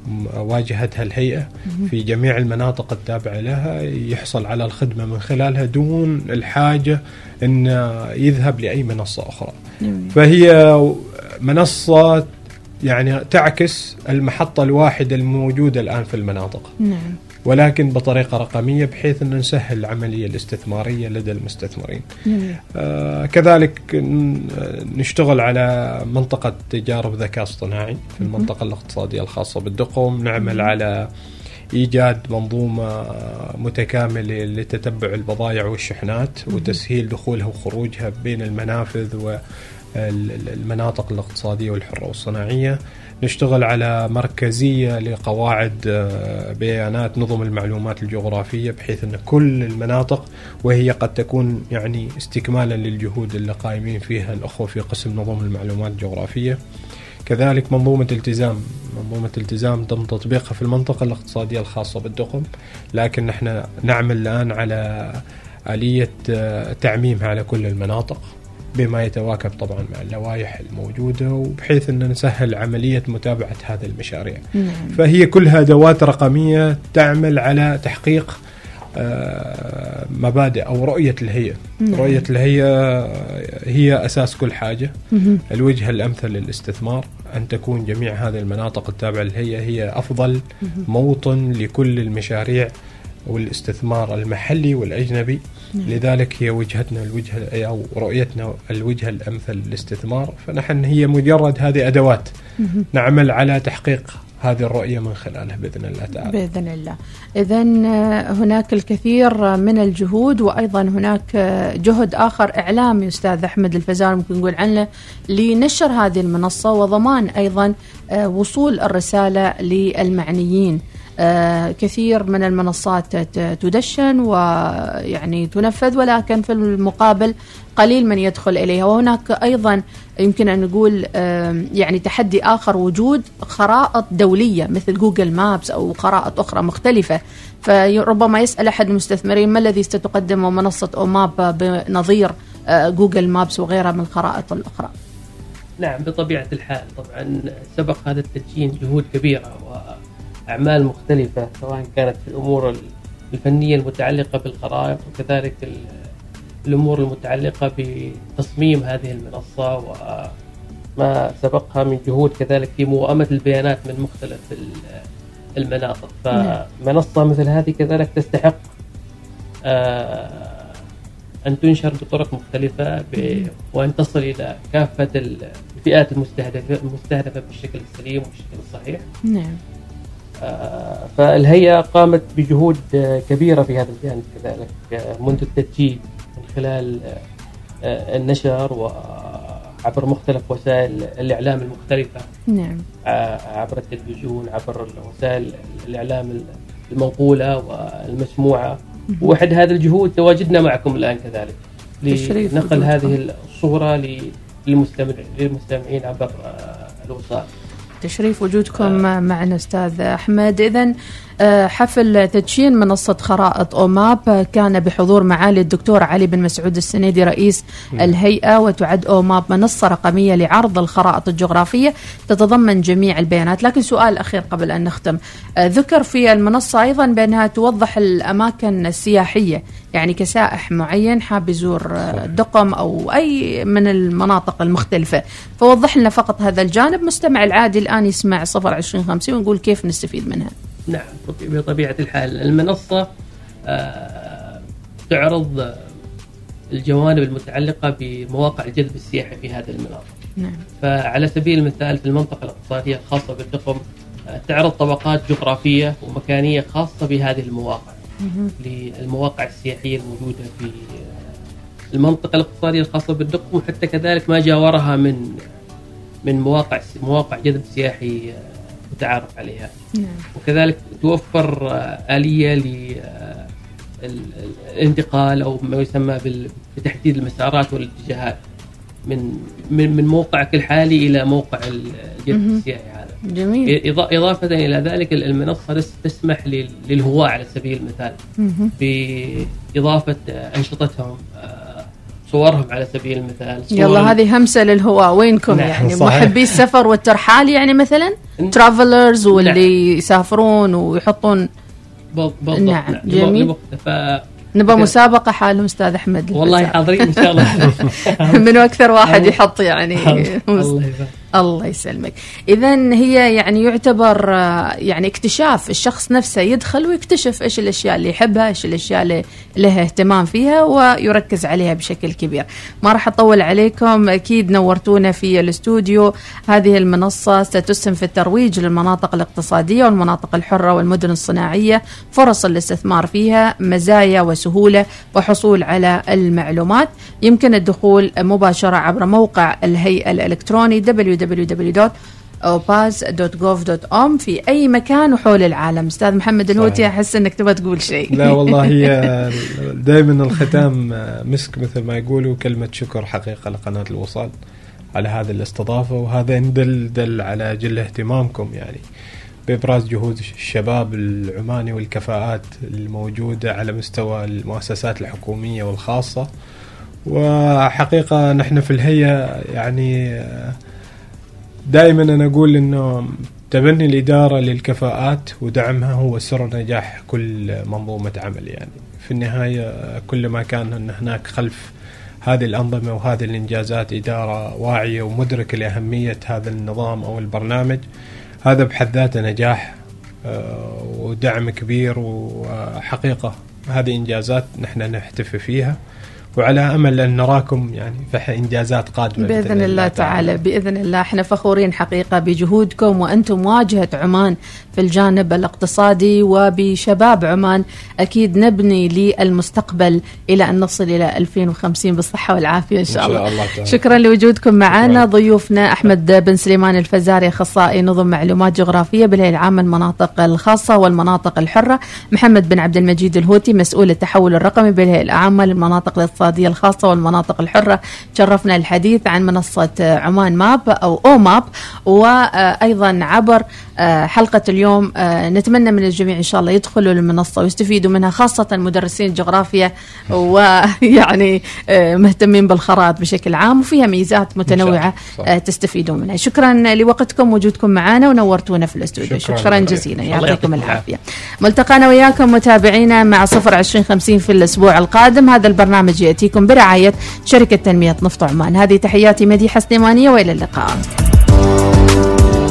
م- 0.08 0.26
واجهتها 0.38 1.04
الهيئة 1.04 1.50
في 1.90 2.04
جميع 2.04 2.38
المناطق 2.38 2.94
التابعة 2.94 3.40
لها 3.40 3.82
يحصل 3.82 4.46
على 4.46 4.66
الخدمة 4.66 5.06
من 5.06 5.20
خلالها 5.20 5.66
دون 5.66 6.22
الحاجة 6.30 7.02
أن 7.44 7.66
يذهب 8.16 8.60
لأي 8.60 8.84
منصة 8.84 9.30
أخرى. 9.30 9.52
فهي 10.16 10.52
منصة 11.42 12.26
يعني 12.84 13.20
تعكس 13.20 13.98
المحطة 14.10 14.64
الواحدة 14.64 15.16
الموجودة 15.16 15.82
الآن 15.82 16.04
في 16.04 16.14
المناطق. 16.14 16.72
نعم. 16.80 17.16
ولكن 17.46 17.89
بطريقة 17.89 18.38
رقمية 18.38 18.86
بحيث 18.86 19.22
ان 19.22 19.38
نسهل 19.38 19.80
العملية 19.80 20.26
الاستثمارية 20.26 21.08
لدى 21.08 21.32
المستثمرين. 21.32 22.02
جميل. 22.26 22.56
آه 22.76 23.26
كذلك 23.26 23.82
نشتغل 24.96 25.39
على 25.39 26.02
منطقة 26.14 26.56
تجارب 26.70 27.16
ذكاء 27.16 27.44
اصطناعي 27.44 27.98
في 28.18 28.22
المنطقة 28.22 28.64
الاقتصادية 28.64 29.22
الخاصة 29.22 29.60
بالدقم، 29.60 30.24
نعمل 30.24 30.62
على 30.62 31.08
إيجاد 31.74 32.20
منظومة 32.30 33.06
متكاملة 33.58 34.46
لتتبع 34.46 35.14
البضائع 35.14 35.66
والشحنات 35.66 36.39
وتسهيل 36.48 37.10
دخولها 37.10 37.46
وخروجها 37.46 38.12
بين 38.24 38.42
المنافذ 38.42 39.39
والمناطق 39.96 41.12
الاقتصادية 41.12 41.72
والحرة 41.72 42.08
والصناعية. 42.08 42.80
نشتغل 43.24 43.64
على 43.64 44.08
مركزية 44.08 45.00
لقواعد 45.00 45.84
آه، 45.88 46.54
بيانات 46.54 47.18
نظم 47.18 47.42
المعلومات 47.42 48.04
الجغرافية 48.04 48.72
بحيث 48.72 49.04
أن 49.04 49.20
كل 49.26 49.64
المناطق 49.64 50.26
وهي 50.64 50.92
قد 50.92 51.14
تكون 51.14 51.66
يعني 51.72 52.08
استكمالا 52.18 52.76
للجهود 52.76 53.36
اللي 53.36 53.52
قائمين 53.52 54.00
فيها 54.00 54.34
الأخوة 54.34 54.68
في 54.68 54.80
قسم 54.80 55.20
نظم 55.20 55.39
المعلومات 55.39 55.92
الجغرافية. 55.92 56.58
كذلك 57.26 57.74
منظومة 57.74 58.08
التزام 58.12 58.62
منظومة 58.98 59.30
التزام 59.38 59.84
تم 59.84 60.04
تطبيقها 60.06 60.54
في 60.54 60.62
المنطقة 60.62 61.04
الاقتصادية 61.04 61.60
الخاصة 61.60 62.00
بالدقم 62.00 62.44
لكن 62.94 63.26
نحن 63.26 63.64
نعمل 63.84 64.18
الآن 64.18 64.52
على 64.52 65.12
آلية 65.70 66.12
آه، 66.30 66.74
تعميمها 66.74 67.28
على 67.28 67.44
كل 67.44 67.66
المناطق 67.66 68.22
بما 68.76 69.04
يتواكب 69.04 69.50
طبعا 69.50 69.86
مع 69.94 70.02
اللوائح 70.02 70.60
الموجودة 70.60 71.34
وبحيث 71.34 71.90
أن 71.90 72.10
نسهل 72.10 72.56
عملية 72.56 73.04
متابعة 73.08 73.56
هذه 73.64 73.86
المشاريع. 73.86 74.38
نعم. 74.54 74.90
فهي 74.98 75.26
كلها 75.26 75.60
أدوات 75.60 76.04
رقمية 76.04 76.78
تعمل 76.94 77.40
على 77.40 77.80
تحقيق 77.84 78.40
آه، 78.98 80.06
مبادئ 80.20 80.62
أو 80.62 80.86
رؤية 80.86 81.16
الهيئة. 81.22 81.54
نعم. 81.80 81.96
رؤية 81.96 82.24
الهيئة 82.30 83.06
هي 83.66 84.06
أساس 84.06 84.36
كل 84.36 84.54
حاجة. 84.54 84.92
مهم. 85.12 85.40
الوجهة 85.52 85.90
الأمثل 85.90 86.28
للاستثمار 86.28 87.06
أن 87.36 87.48
تكون 87.48 87.86
جميع 87.86 88.14
هذه 88.14 88.40
المناطق 88.40 88.90
التابعة 88.90 89.24
للهيئة 89.24 89.60
هي 89.60 89.90
أفضل 89.90 90.42
موطن 90.88 91.52
لكل 91.52 92.00
المشاريع. 92.00 92.68
والاستثمار 93.28 94.16
المحلي 94.16 94.76
والأجنبي. 94.76 95.40
لذلك 95.74 96.36
هي 96.40 96.50
وجهتنا 96.50 97.04
الوجهة 97.04 97.66
أو 97.66 97.84
رؤيتنا 97.98 98.54
الوجهة 98.72 99.10
الأمثل 99.10 99.62
للاستثمار. 99.66 100.34
فنحن 100.48 100.86
هي 100.86 101.08
مجرد 101.08 101.58
هذه 101.60 101.88
أدوات 101.88 102.30
نعمل 102.94 103.32
على 103.32 103.60
تحقيق 103.60 104.18
هذه 104.42 104.64
الرؤية 104.64 105.00
من 105.00 105.14
خلالها 105.14 105.56
بإذن 105.56 105.86
الله 105.86 106.06
تعالى. 106.06 106.32
بإذن 106.32 106.68
الله. 106.68 106.96
اذا 107.36 107.62
هناك 108.34 108.74
الكثير 108.74 109.58
من 109.58 109.78
الجهود 109.78 110.42
وأيضا 110.42 110.82
هناك 110.82 111.22
آه، 111.36 111.76
جهد 111.76 112.16
آخر 112.16 112.52
إعلامي 112.58 113.08
أستاذ 113.08 113.44
أحمد 113.44 113.76
الفزار 113.76 114.16
ممكن 114.16 114.40
نقول 114.40 114.56
عنه 114.56 114.88
لنشر 115.30 115.86
هذه 115.86 116.20
المنصة 116.20 116.72
وضمان 116.72 117.28
أيضا 117.30 117.74
آه، 118.12 118.28
وصول 118.28 118.80
الرسالة 118.80 119.62
للمعنيين. 119.62 120.82
آه، 121.20 121.72
كثير 121.72 122.24
من 122.24 122.43
المنصات 122.43 123.16
تدشن 123.38 124.20
ويعني 124.20 125.47
تنفذ 125.47 125.97
ولكن 125.97 126.41
في 126.41 126.51
المقابل 126.51 127.34
قليل 127.76 128.05
من 128.05 128.20
يدخل 128.20 128.57
إليها. 128.57 128.86
وهناك 128.86 129.32
أيضا 129.32 129.82
يمكن 130.20 130.49
أن 130.49 130.62
نقول 130.62 131.05
يعني 131.74 131.99
تحدي 131.99 132.43
آخر 132.43 132.78
وجود 132.78 133.22
خرائط 133.41 134.05
دولية 134.12 134.68
مثل 134.68 134.93
جوجل 134.93 135.32
مابس 135.32 135.72
أو 135.72 135.93
خرائط 135.93 136.39
أخرى 136.39 136.62
مختلفة. 136.62 137.22
فربما 137.62 138.39
يسأل 138.39 138.68
أحد 138.68 138.89
المستثمرين 138.89 139.49
ما 139.49 139.59
الذي 139.59 139.84
ستقدمه 139.84 140.49
منصة 140.49 140.89
أوماب 140.97 141.57
بنظير 141.57 142.32
آه، 142.68 142.89
جوجل 142.89 143.28
مابس 143.28 143.59
وغيرها 143.59 143.91
من 143.91 143.99
الخرائط 143.99 144.53
الأخرى. 144.53 144.89
نعم 145.80 146.03
بطبيعة 146.03 146.47
الحال 146.53 146.84
طبعا 146.97 147.41
سبق 147.78 147.97
هذا 148.05 148.20
التدشين 148.20 148.78
جهود 148.82 149.05
كبيرة 149.14 149.57
وأعمال 150.52 150.86
مختلفة 150.86 151.47
سواء 151.62 151.84
كانت 151.95 152.16
في 152.18 152.28
الأمور 152.28 152.76
الفنية 153.34 153.76
المتعلقة 153.76 154.38
بالخرائط 154.39 154.97
وكذلك 155.08 155.54
ال- 155.64 155.86
الأمور 156.68 156.99
المتعلقة 156.99 157.72
بتصميم 157.78 158.84
هذه 158.84 159.12
المنصة 159.12 159.76
وما 160.97 161.32
سبقها 161.41 161.84
من 161.84 161.99
جهود 162.08 162.30
كذلك 162.39 162.70
في 162.78 162.86
موائمة 162.86 163.28
البيانات 163.32 163.80
من 163.88 163.99
مختلف 164.02 164.39
ال- 164.52 165.02
المناطق 165.58 166.10
فمنصة 166.24 167.24
مثل 167.24 167.47
هذه 167.49 167.72
كذلك 167.72 168.10
تستحق 168.16 168.56
آه، 169.66 170.72
أن 171.47 171.60
تنشر 171.60 171.93
بطرق 172.02 172.34
مختلفة. 172.34 173.04
وأن 173.74 173.95
تصل 173.95 174.20
إلى 174.20 174.56
كافة 174.74 175.10
الفئات 175.16 176.12
المستهدفة 176.12 176.80
المستهدفة 176.84 177.39
بالشكل 177.39 177.80
السليم 177.93 178.22
والشكل 178.24 178.58
الصحيح 178.68 178.99
نعم 179.24 179.56
فالهيئة 181.18 181.82
قامت 181.82 182.22
بجهود 182.38 182.78
آه، 182.96 183.22
كبيرة 183.30 183.64
في 183.64 183.78
هذا 183.78 183.89
الجانب 183.98 184.24
كذلك 184.44 184.68
آه، 184.94 185.16
منذ 185.24 185.42
التدشين 185.42 186.00
من 186.38 186.44
خلال 186.56 187.00
آه، 187.06 187.18
آه، 187.84 188.18
النشر 188.18 188.74
وعبر 188.74 190.06
مختلف 190.06 190.52
وسائل 190.52 191.04
الإعلام 191.04 191.62
المختلفة. 191.62 192.20
نعم. 192.48 192.78
عبر 193.56 193.78
التلفزيون 193.78 194.50
عبر 194.50 194.88
وسائل 195.10 195.54
الإعلام 195.88 196.42
المنقولة 196.92 197.58
والمسموعة. 197.58 198.78
وأحد 199.22 199.54
هذه 199.54 199.72
الجهود 199.72 200.12
تواجدنا 200.12 200.62
معكم 200.62 200.96
الآن 200.96 201.18
كذلك 201.18 201.56
لنقل. 202.04 202.84
هذه 202.84 203.30
الصورة 203.50 203.96
للمستمعين 204.68 206.06
عبر 206.06 206.32
آه، 206.46 206.88
الوسائل 207.06 207.44
تشريف 208.02 208.41
وجودكم 208.41 208.91
معنا 209.24 209.56
أستاذ 209.56 210.02
أحمد. 210.02 210.62
اذا 210.62 210.93
حفل 211.68 212.28
تدشين 212.28 212.74
منصة 212.74 213.18
خرائط 213.22 213.76
أوماب 213.76 214.20
آه، 214.28 214.44
كان 214.44 214.80
بحضور 214.80 215.24
معالي 215.24 215.62
الدكتور 215.62 216.04
علي 216.04 216.28
بن 216.28 216.40
مسعود 216.40 216.78
السنيدي 216.78 217.24
رئيس 217.24 217.64
الهيئة 217.94 218.58
وتعد 218.58 219.06
أوماب 219.06 219.44
منصة 219.50 219.88
رقمية 219.88 220.36
لعرض 220.36 220.80
الخرائط 220.80 221.28
الجغرافية 221.28 221.94
تتضمن 222.28 222.82
جميع 222.82 223.20
البيانات. 223.20 223.64
لكن 223.64 223.82
سؤال 223.82 224.18
أخير 224.18 224.42
قبل 224.52 224.72
أن 224.72 224.84
نختم 224.84 225.18
آه، 225.58 225.68
ذكر 225.68 226.04
في 226.04 226.34
المنصة 226.34 226.82
أيضا 226.82 227.06
بأنها 227.06 227.48
توضح 227.48 227.98
الأماكن 227.98 228.86
السياحية 228.86 229.64
يعني 229.94 230.14
كسائح 230.14 230.72
معين 230.72 231.22
حاب 231.22 231.50
يزور 231.50 231.92
آه، 231.96 232.26
دقم 232.26 232.74
أو 232.74 233.12
أي 233.12 233.66
من 233.66 233.88
المناطق 233.88 234.62
المختلفة. 234.62 235.24
فوضح 235.60 235.98
لنا 235.98 236.10
فقط 236.10 236.42
هذا 236.42 236.62
الجانب. 236.62 237.02
مستمع 237.04 237.44
العادي 237.44 237.80
الآن 237.80 238.06
يسمع 238.06 238.44
صفر 238.44 238.74
عشرين 238.74 239.04
خمسين 239.04 239.36
ونقول 239.36 239.58
كيف 239.58 239.86
نستفيد 239.86 240.28
منها. 240.28 240.50
نعم 240.88 241.06
بطبيعة 241.42 241.96
الحال. 242.00 242.42
المنصة 242.42 243.08
آه، 243.66 244.62
تعرض 245.10 245.76
الجوانب 246.72 247.24
المتعلقة 247.24 247.90
بمواقع 248.00 248.64
الجذب 248.66 248.96
السياحي 248.96 249.36
في 249.36 249.50
هذه 249.50 249.70
المناطق. 249.70 250.06
نعم. 250.38 250.54
فعلى 250.82 251.28
سبيل 251.28 251.60
المثال 251.60 251.98
في 251.98 252.06
المنطقة 252.06 252.44
الاقتصادية 252.44 252.96
الخاصة 252.96 253.34
بالدقم 253.34 253.78
آه، 254.28 254.42
تعرض 254.48 254.72
طبقات 254.72 255.22
جغرافية 255.30 255.96
ومكانية 256.02 256.62
خاصة 256.62 257.08
بهذه 257.08 257.42
المواقع 257.42 257.92
للمواقع 258.66 259.44
السياحية 259.44 260.00
الموجودة 260.00 260.44
في 260.60 260.66
آه، 260.66 261.94
المنطقة 261.94 262.36
الاقتصادية 262.36 262.82
الخاصة 262.82 263.14
بالدقم 263.14 263.58
وحتى 263.58 263.88
كذلك 263.88 264.30
ما 264.30 264.40
جاورها 264.40 264.96
من 264.96 265.36
من 266.24 266.40
مواقع 266.40 266.82
مواقع 267.04 267.40
جذب 267.40 267.62
سياحي 267.76 268.34
متعارف 268.96 269.38
عليها. 269.38 269.70
نعم. 269.96 270.06
وكذلك 270.36 270.78
توفر 271.02 271.72
آه، 271.72 271.76
آلية 272.18 272.56
ل 272.56 272.96
آه، 273.04 273.48
أو 275.42 275.60
ما 275.64 275.78
يسمى 275.82 276.18
بتحديد 276.78 277.18
المسارات 277.18 277.74
والاتجاهات 277.74 278.38
من 279.08 279.34
من 279.72 279.96
من 279.96 280.06
موقعك 280.08 280.56
الحالي 280.56 281.08
إلى 281.08 281.26
موقع 281.26 281.58
ال- 281.68 281.92
الجذب 282.20 282.39
مهم. 282.39 282.58
السياحي 282.58 282.84
هذا. 282.94 283.34
جميل. 283.34 283.88
إضافة 283.89 284.48
إلى 284.48 284.76
ذلك 284.78 285.14
المنصة 285.14 285.74
تس- 285.74 285.94
تسمح 286.04 286.48
لل- 286.48 286.70
للهواة 286.89 287.28
على 287.30 287.46
سبيل 287.56 287.78
المثال 287.78 288.14
آه، 290.30 290.58
أنشطتهم 290.58 291.18
آه، 291.36 291.61
صورهم 292.32 292.66
على 292.72 292.88
سبيل 292.94 293.18
المثال. 293.18 293.64
صور 293.70 293.80
يلا 293.80 294.12
هذه 294.12 294.38
همسة 294.38 294.64
للهواة 294.64 295.14
وينكم 295.14 295.58
نعم، 295.58 295.68
يعني؟ 295.70 295.96
صحيح. 295.96 296.22
محبي 296.24 296.44
السفر 296.44 296.88
والترحال 296.88 297.50
يعني 297.50 297.74
مثلا؟ 297.74 298.14
ترافلرز 298.52 299.28
واللي 299.28 299.98
يسافرون 299.98 300.74
ويحطون. 300.76 301.50
بال- 302.16 302.32
بالضبط 302.42 302.60
نعم، 302.60 302.92
نعم 302.92 303.02
جميل. 303.06 303.56
ف- 303.86 303.90
نبى 304.56 304.74
كده. 304.74 304.76
مسابقة 304.76 305.32
حالهم 305.32 305.66
أستاذ 305.66 305.94
أحمد. 305.96 306.32
والله. 306.32 306.66
حاضرين 306.66 307.02
إن 307.02 307.14
شاء 307.14 307.32
الله. 307.32 307.72
منو 308.46 308.60
أكثر 308.60 308.92
واحد 308.92 309.26
يحط 309.26 309.60
يعني 309.60 309.96
الله 310.50 310.72
يبارك 310.72 311.08
الله 311.36 311.66
يسلمك. 311.66 312.14
اذا 312.50 312.76
هي 312.76 313.36
يعني 313.36 313.64
يعتبر 313.64 314.34
آه، 314.34 314.74
يعني 314.78 315.08
اكتشاف 315.08 315.70
الشخص 315.70 316.12
نفسه 316.12 316.42
يدخل 316.42 316.86
ويكتشف 316.86 317.42
إيش 317.44 317.60
الأشياء 317.60 317.96
اللي 317.96 318.10
يحبها 318.10 318.48
إيش 318.48 318.66
الأشياء 318.66 319.02
اللي 319.02 319.24
له 319.58 319.82
اهتمام 319.82 320.26
فيها 320.26 320.64
ويركز 320.64 321.46
عليها 321.46 321.74
بشكل 321.74 322.14
كبير. 322.14 322.46
ما 322.84 322.94
راح 322.94 323.08
أطول 323.08 323.42
عليكم 323.42 324.10
أكيد 324.10 324.52
نورتونا 324.52 325.12
في 325.12 325.40
الاستوديو. 325.40 326.14
هذه 326.48 326.78
المنصة 326.78 327.44
ستسهم 327.44 327.94
في 327.94 328.04
الترويج 328.04 328.60
للمناطق 328.60 329.16
الاقتصادية 329.16 329.86
والمناطق 329.86 330.36
الحرة 330.36 330.74
والمدن 330.74 331.12
الصناعية 331.12 331.82
فرص 332.12 332.46
الاستثمار 332.46 333.08
فيها 333.08 333.56
مزايا 333.60 334.22
وسهولة 334.22 334.86
وحصول 335.16 335.64
على 335.64 336.02
المعلومات. 336.10 336.90
يمكن 337.22 337.56
الدخول 337.56 338.12
مباشرة 338.18 338.76
عبر 338.76 339.06
موقع 339.06 339.56
الهيئة 339.64 340.12
الإلكتروني 340.12 340.80
www.opaz.gov.om 341.26 344.18
في 344.20 344.48
أي 344.48 344.68
مكان 344.68 345.14
وحول 345.14 345.44
العالم. 345.44 345.88
أستاذ 345.88 346.16
محمد 346.16 346.50
الهوتي. 346.50 346.88
أحس 346.88 347.16
إنك 347.16 347.34
تبغى 347.34 347.54
تقول 347.54 347.82
شيء. 347.82 348.16
لا 348.16 348.32
والله 348.32 348.66
هي 348.66 349.30
دائما 349.90 350.24
الختام 350.24 350.94
مسك 351.26 351.58
مثل 351.58 351.84
ما 351.84 351.98
يقولوا 351.98 352.36
كلمة 352.36 352.70
شكر 352.72 353.06
حقيقة 353.06 353.50
لقناة 353.50 353.86
الوصال. 353.92 354.30
على 354.96 355.10
هذه 355.10 355.32
الاستضافة 355.32 355.96
وهذا 355.96 356.38
يدل 356.38 356.94
دل 356.94 357.22
على 357.22 357.58
جل 357.58 357.80
اهتمامكم 357.80 358.50
يعني. 358.54 358.80
بإبراز 359.48 359.88
جهود 359.88 360.18
الشباب 360.18 360.94
العماني 360.94 361.74
والكفاءات 361.74 362.46
الموجودة 362.64 363.54
على 363.54 363.72
مستوى 363.72 364.26
المؤسسات 364.26 365.02
الحكومية 365.02 365.64
والخاصة. 365.64 366.28
وحقيقة 367.06 368.34
نحن 368.34 368.60
في 368.60 368.72
الهيئة 368.72 369.42
يعني 369.54 370.22
دائما 371.68 372.03
أنا 372.03 372.26
أقول 372.26 372.55
أنه 372.55 373.09
تبني 373.51 373.86
الإدارة 373.86 374.39
للكفاءات 374.39 375.30
ودعمها 375.41 375.93
هو 375.93 376.20
سر 376.20 376.57
نجاح 376.57 377.01
كل 377.07 377.55
منظومة 377.66 378.12
عمل 378.18 378.47
يعني. 378.47 378.72
في 378.99 379.12
النهاية 379.12 379.99
كل 380.07 380.30
ما 380.30 380.43
كان 380.43 380.74
أن 380.74 380.89
هناك 380.89 381.28
خلف 381.28 381.72
هذه 382.20 382.45
الأنظمة 382.45 382.93
وهذه 382.93 383.24
الإنجازات 383.24 383.93
إدارة 383.93 384.55
واعية 384.55 385.01
ومدركة 385.01 385.57
لأهمية 385.57 386.20
هذا 386.26 386.49
النظام 386.49 387.03
أو 387.03 387.20
البرنامج 387.20 387.80
هذا 388.41 388.64
بحد 388.64 388.95
ذاته 388.95 389.22
نجاح 389.22 389.76
آه، 390.26 390.84
ودعم 390.99 391.49
كبير 391.49 391.99
وحقيقة 391.99 393.36
هذه 393.68 393.95
إنجازات 393.95 394.45
نحن 394.59 394.82
نحتفي 394.82 395.39
فيها. 395.39 395.78
وعلى 396.38 396.62
أمل 396.62 397.00
أن 397.00 397.16
نراكم 397.18 397.70
يعني 397.74 397.96
في 398.12 398.36
انجازات 398.36 398.90
قادمة 398.90 399.28
بإذن 399.28 399.62
الله 399.62 399.88
تعالى. 399.88 400.38
بإذن 400.38 400.78
الله. 400.78 401.02
إحنا 401.02 401.24
فخورين 401.24 401.74
حقيقة 401.74 402.20
بجهودكم 402.20 403.00
وأنتم 403.02 403.46
واجهة 403.46 403.90
عمان 403.94 404.36
في 404.74 404.82
الجانب 404.82 405.34
الاقتصادي 405.34 406.24
وبشباب 406.24 407.26
عمان. 407.26 407.64
أكيد 408.00 408.38
نبني 408.38 408.88
للمستقبل 408.88 410.02
إلى 410.30 410.50
أن 410.50 410.60
نصل 410.60 410.84
إلى 410.84 411.18
2050 411.18 411.96
بالصحة 411.96 412.36
والعافية 412.36 412.80
إن 412.80 412.86
شاء 412.86 413.06
إن 413.06 413.10
الله, 413.10 413.20
شاء 413.20 413.32
الله. 413.32 413.46
تعالى. 413.56 413.66
شكرا 413.66 413.98
لوجودكم 413.98 414.54
معنا. 414.54 415.06
ضيوفنا 415.06 415.72
أحمد 415.72 416.12
بن 416.26 416.36
سليمان 416.36 416.76
الفزاري 416.78 417.28
أخصائي 417.28 417.82
نظم 417.82 418.08
معلومات 418.08 418.58
جغرافية 418.58 419.06
بالهيئة 419.06 419.30
العامة 419.30 419.62
المناطق 419.62 420.22
الخاصة 420.22 420.78
والمناطق 420.78 421.40
الحرة 421.40 421.80
محمد 422.12 422.50
بن 422.50 422.60
عبد 422.60 422.78
المجيد 422.78 423.18
الهوتي 423.18 423.54
مسؤول 423.54 423.92
التحول 423.92 424.36
الرقمي 424.36 424.72
بالهيئة 424.72 425.02
العامة 425.02 425.46
للمناطق 425.46 425.94
الاقتصادية. 425.98 426.21
الخاصة 426.30 426.90
والمناطق 426.90 427.42
الحرة. 427.42 427.80
شرفنا 428.18 428.56
الحديث 428.56 429.08
عن 429.08 429.26
منصة 429.26 429.70
عمان 429.80 430.36
ماب 430.36 430.70
أو 430.70 431.02
أو 431.06 431.18
ماب 431.18 431.44
وأيضا 431.86 433.00
عبر 433.02 433.44
آه، 433.80 434.06
حلقة 434.06 434.42
اليوم 434.50 434.92
آه، 434.98 435.30
نتمنى 435.30 435.72
من 435.72 435.84
الجميع 435.86 436.18
إن 436.18 436.24
شاء 436.24 436.42
الله 436.42 436.52
يدخلوا 436.52 436.94
للمنصة 436.94 437.42
ويستفيدوا 437.42 437.92
منها 437.92 438.10
خاصة 438.10 438.48
مدرسين 438.52 439.10
الجغرافيا 439.10 439.72
ويعني 440.10 441.42
آه، 441.70 441.96
مهتمين 441.96 442.48
بالخرائط 442.48 443.00
بشكل 443.02 443.36
عام 443.36 443.60
وفيها 443.60 443.88
ميزات. 443.88 444.38
آه، 445.28 445.38
تستفيدون 445.38 446.00
منها. 446.00 446.16
شكرا 446.16 446.54
لوقتكم 446.54 447.34
وجودكم 447.34 447.70
معنا 447.70 448.10
ونورتونا 448.10 448.66
في 448.66 448.76
الاستوديو. 448.76 449.20
شكراً. 449.20 449.36
شكرا 449.36 449.60
جزيلا. 449.60 450.04
يعطيكم 450.04 450.54
العافية. 450.54 451.00
ملتقانا 451.42 451.88
وياكم 451.88 452.32
متابعينا 452.32 453.04
مع 453.04 453.26
صفر 453.26 453.56
عشرين 453.56 453.86
خمسين 453.86 454.20
في 454.20 454.32
الأسبوع 454.32 454.78
القادم. 454.78 455.30
هذا 455.30 455.48
البرنامج 455.48 456.04
يأتيكم 456.12 456.47
برعاية 456.47 456.93
شركة 457.26 457.55
تنمية 457.55 457.95
نفط 458.03 458.24
عمان. 458.24 458.55
هذه 458.55 458.78
تحياتي 458.78 459.26
مديحه 459.26 459.59
سليمانيه 459.59 460.09
وإلى 460.09 460.32
اللقاء. 460.32 460.78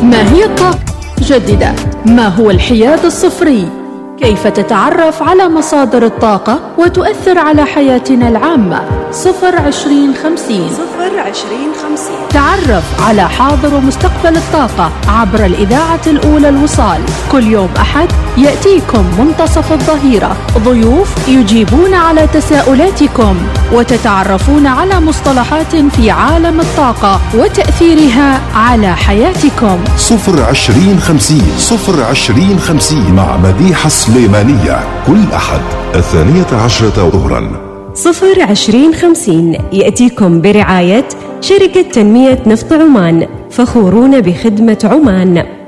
ما 0.03 0.33
هي 0.33 0.45
الطاقة؟ 0.45 0.79
جددة 1.21 1.75
ما 2.07 2.29
هو 2.29 2.51
الحياد 2.51 3.05
الصفري. 3.05 3.80
كيف 4.21 4.47
تتعرف 4.47 5.23
على 5.23 5.49
مصادر 5.49 6.05
الطاقة 6.05 6.61
وتؤثر 6.79 7.39
على 7.39 7.65
حياتنا 7.65 8.29
العامة؟ 8.29 8.83
صفر 9.13 9.57
عشرين 9.57 10.15
خمسين. 10.23 10.69
صفر 10.71 11.19
عشرين 11.19 11.71
خمسين. 11.83 12.29
تعرف 12.31 12.85
على 13.09 13.29
حاضر 13.29 13.75
ومستقبل 13.75 14.37
الطاقة 14.37 14.91
عبر 15.09 15.45
الإذاعة 15.47 16.01
الأولى 16.07 16.49
الوصال. 16.49 17.01
كل 17.33 17.47
يوم 17.47 17.69
أحد 17.77 18.09
يأتيكم 18.37 19.05
منتصف 19.19 19.73
الظهيرة. 19.73 20.37
ضيوف 20.59 21.29
يجيبون 21.29 21.95
على 21.95 22.27
تساؤلاتكم 22.27 23.37
وتتعرفون 23.73 24.67
على 24.67 25.01
مصطلحات 25.01 25.77
في 25.77 26.11
عالم 26.11 26.61
الطاقة 26.61 27.21
وتأثيرها 27.35 28.41
على 28.55 28.97
حياتكم. 28.97 29.79
صفر 29.97 30.43
عشرين 30.43 31.01
خمسين. 31.01 31.53
صفر 31.59 32.03
عشرين 32.03 32.59
خمسين 32.59 33.15
مع 33.15 33.37
مديحة 33.37 33.87
سليمانية 34.15 35.05
كل 35.07 35.33
أحد 35.35 35.61
الثانية 35.95 36.65
عشرة 36.65 37.11
ظهرا. 37.11 37.43
صفر 37.95 38.43
عشرين 38.43 38.95
خمسين 38.95 39.57
يأتيكم 39.73 40.41
برعاية 40.41 41.09
شركة 41.41 41.83
تنمية 41.83 42.43
نفط 42.47 42.73
عمان 42.73 43.27
فخورون 43.51 44.21
بخدمة 44.21 44.79
عمان. 44.85 45.60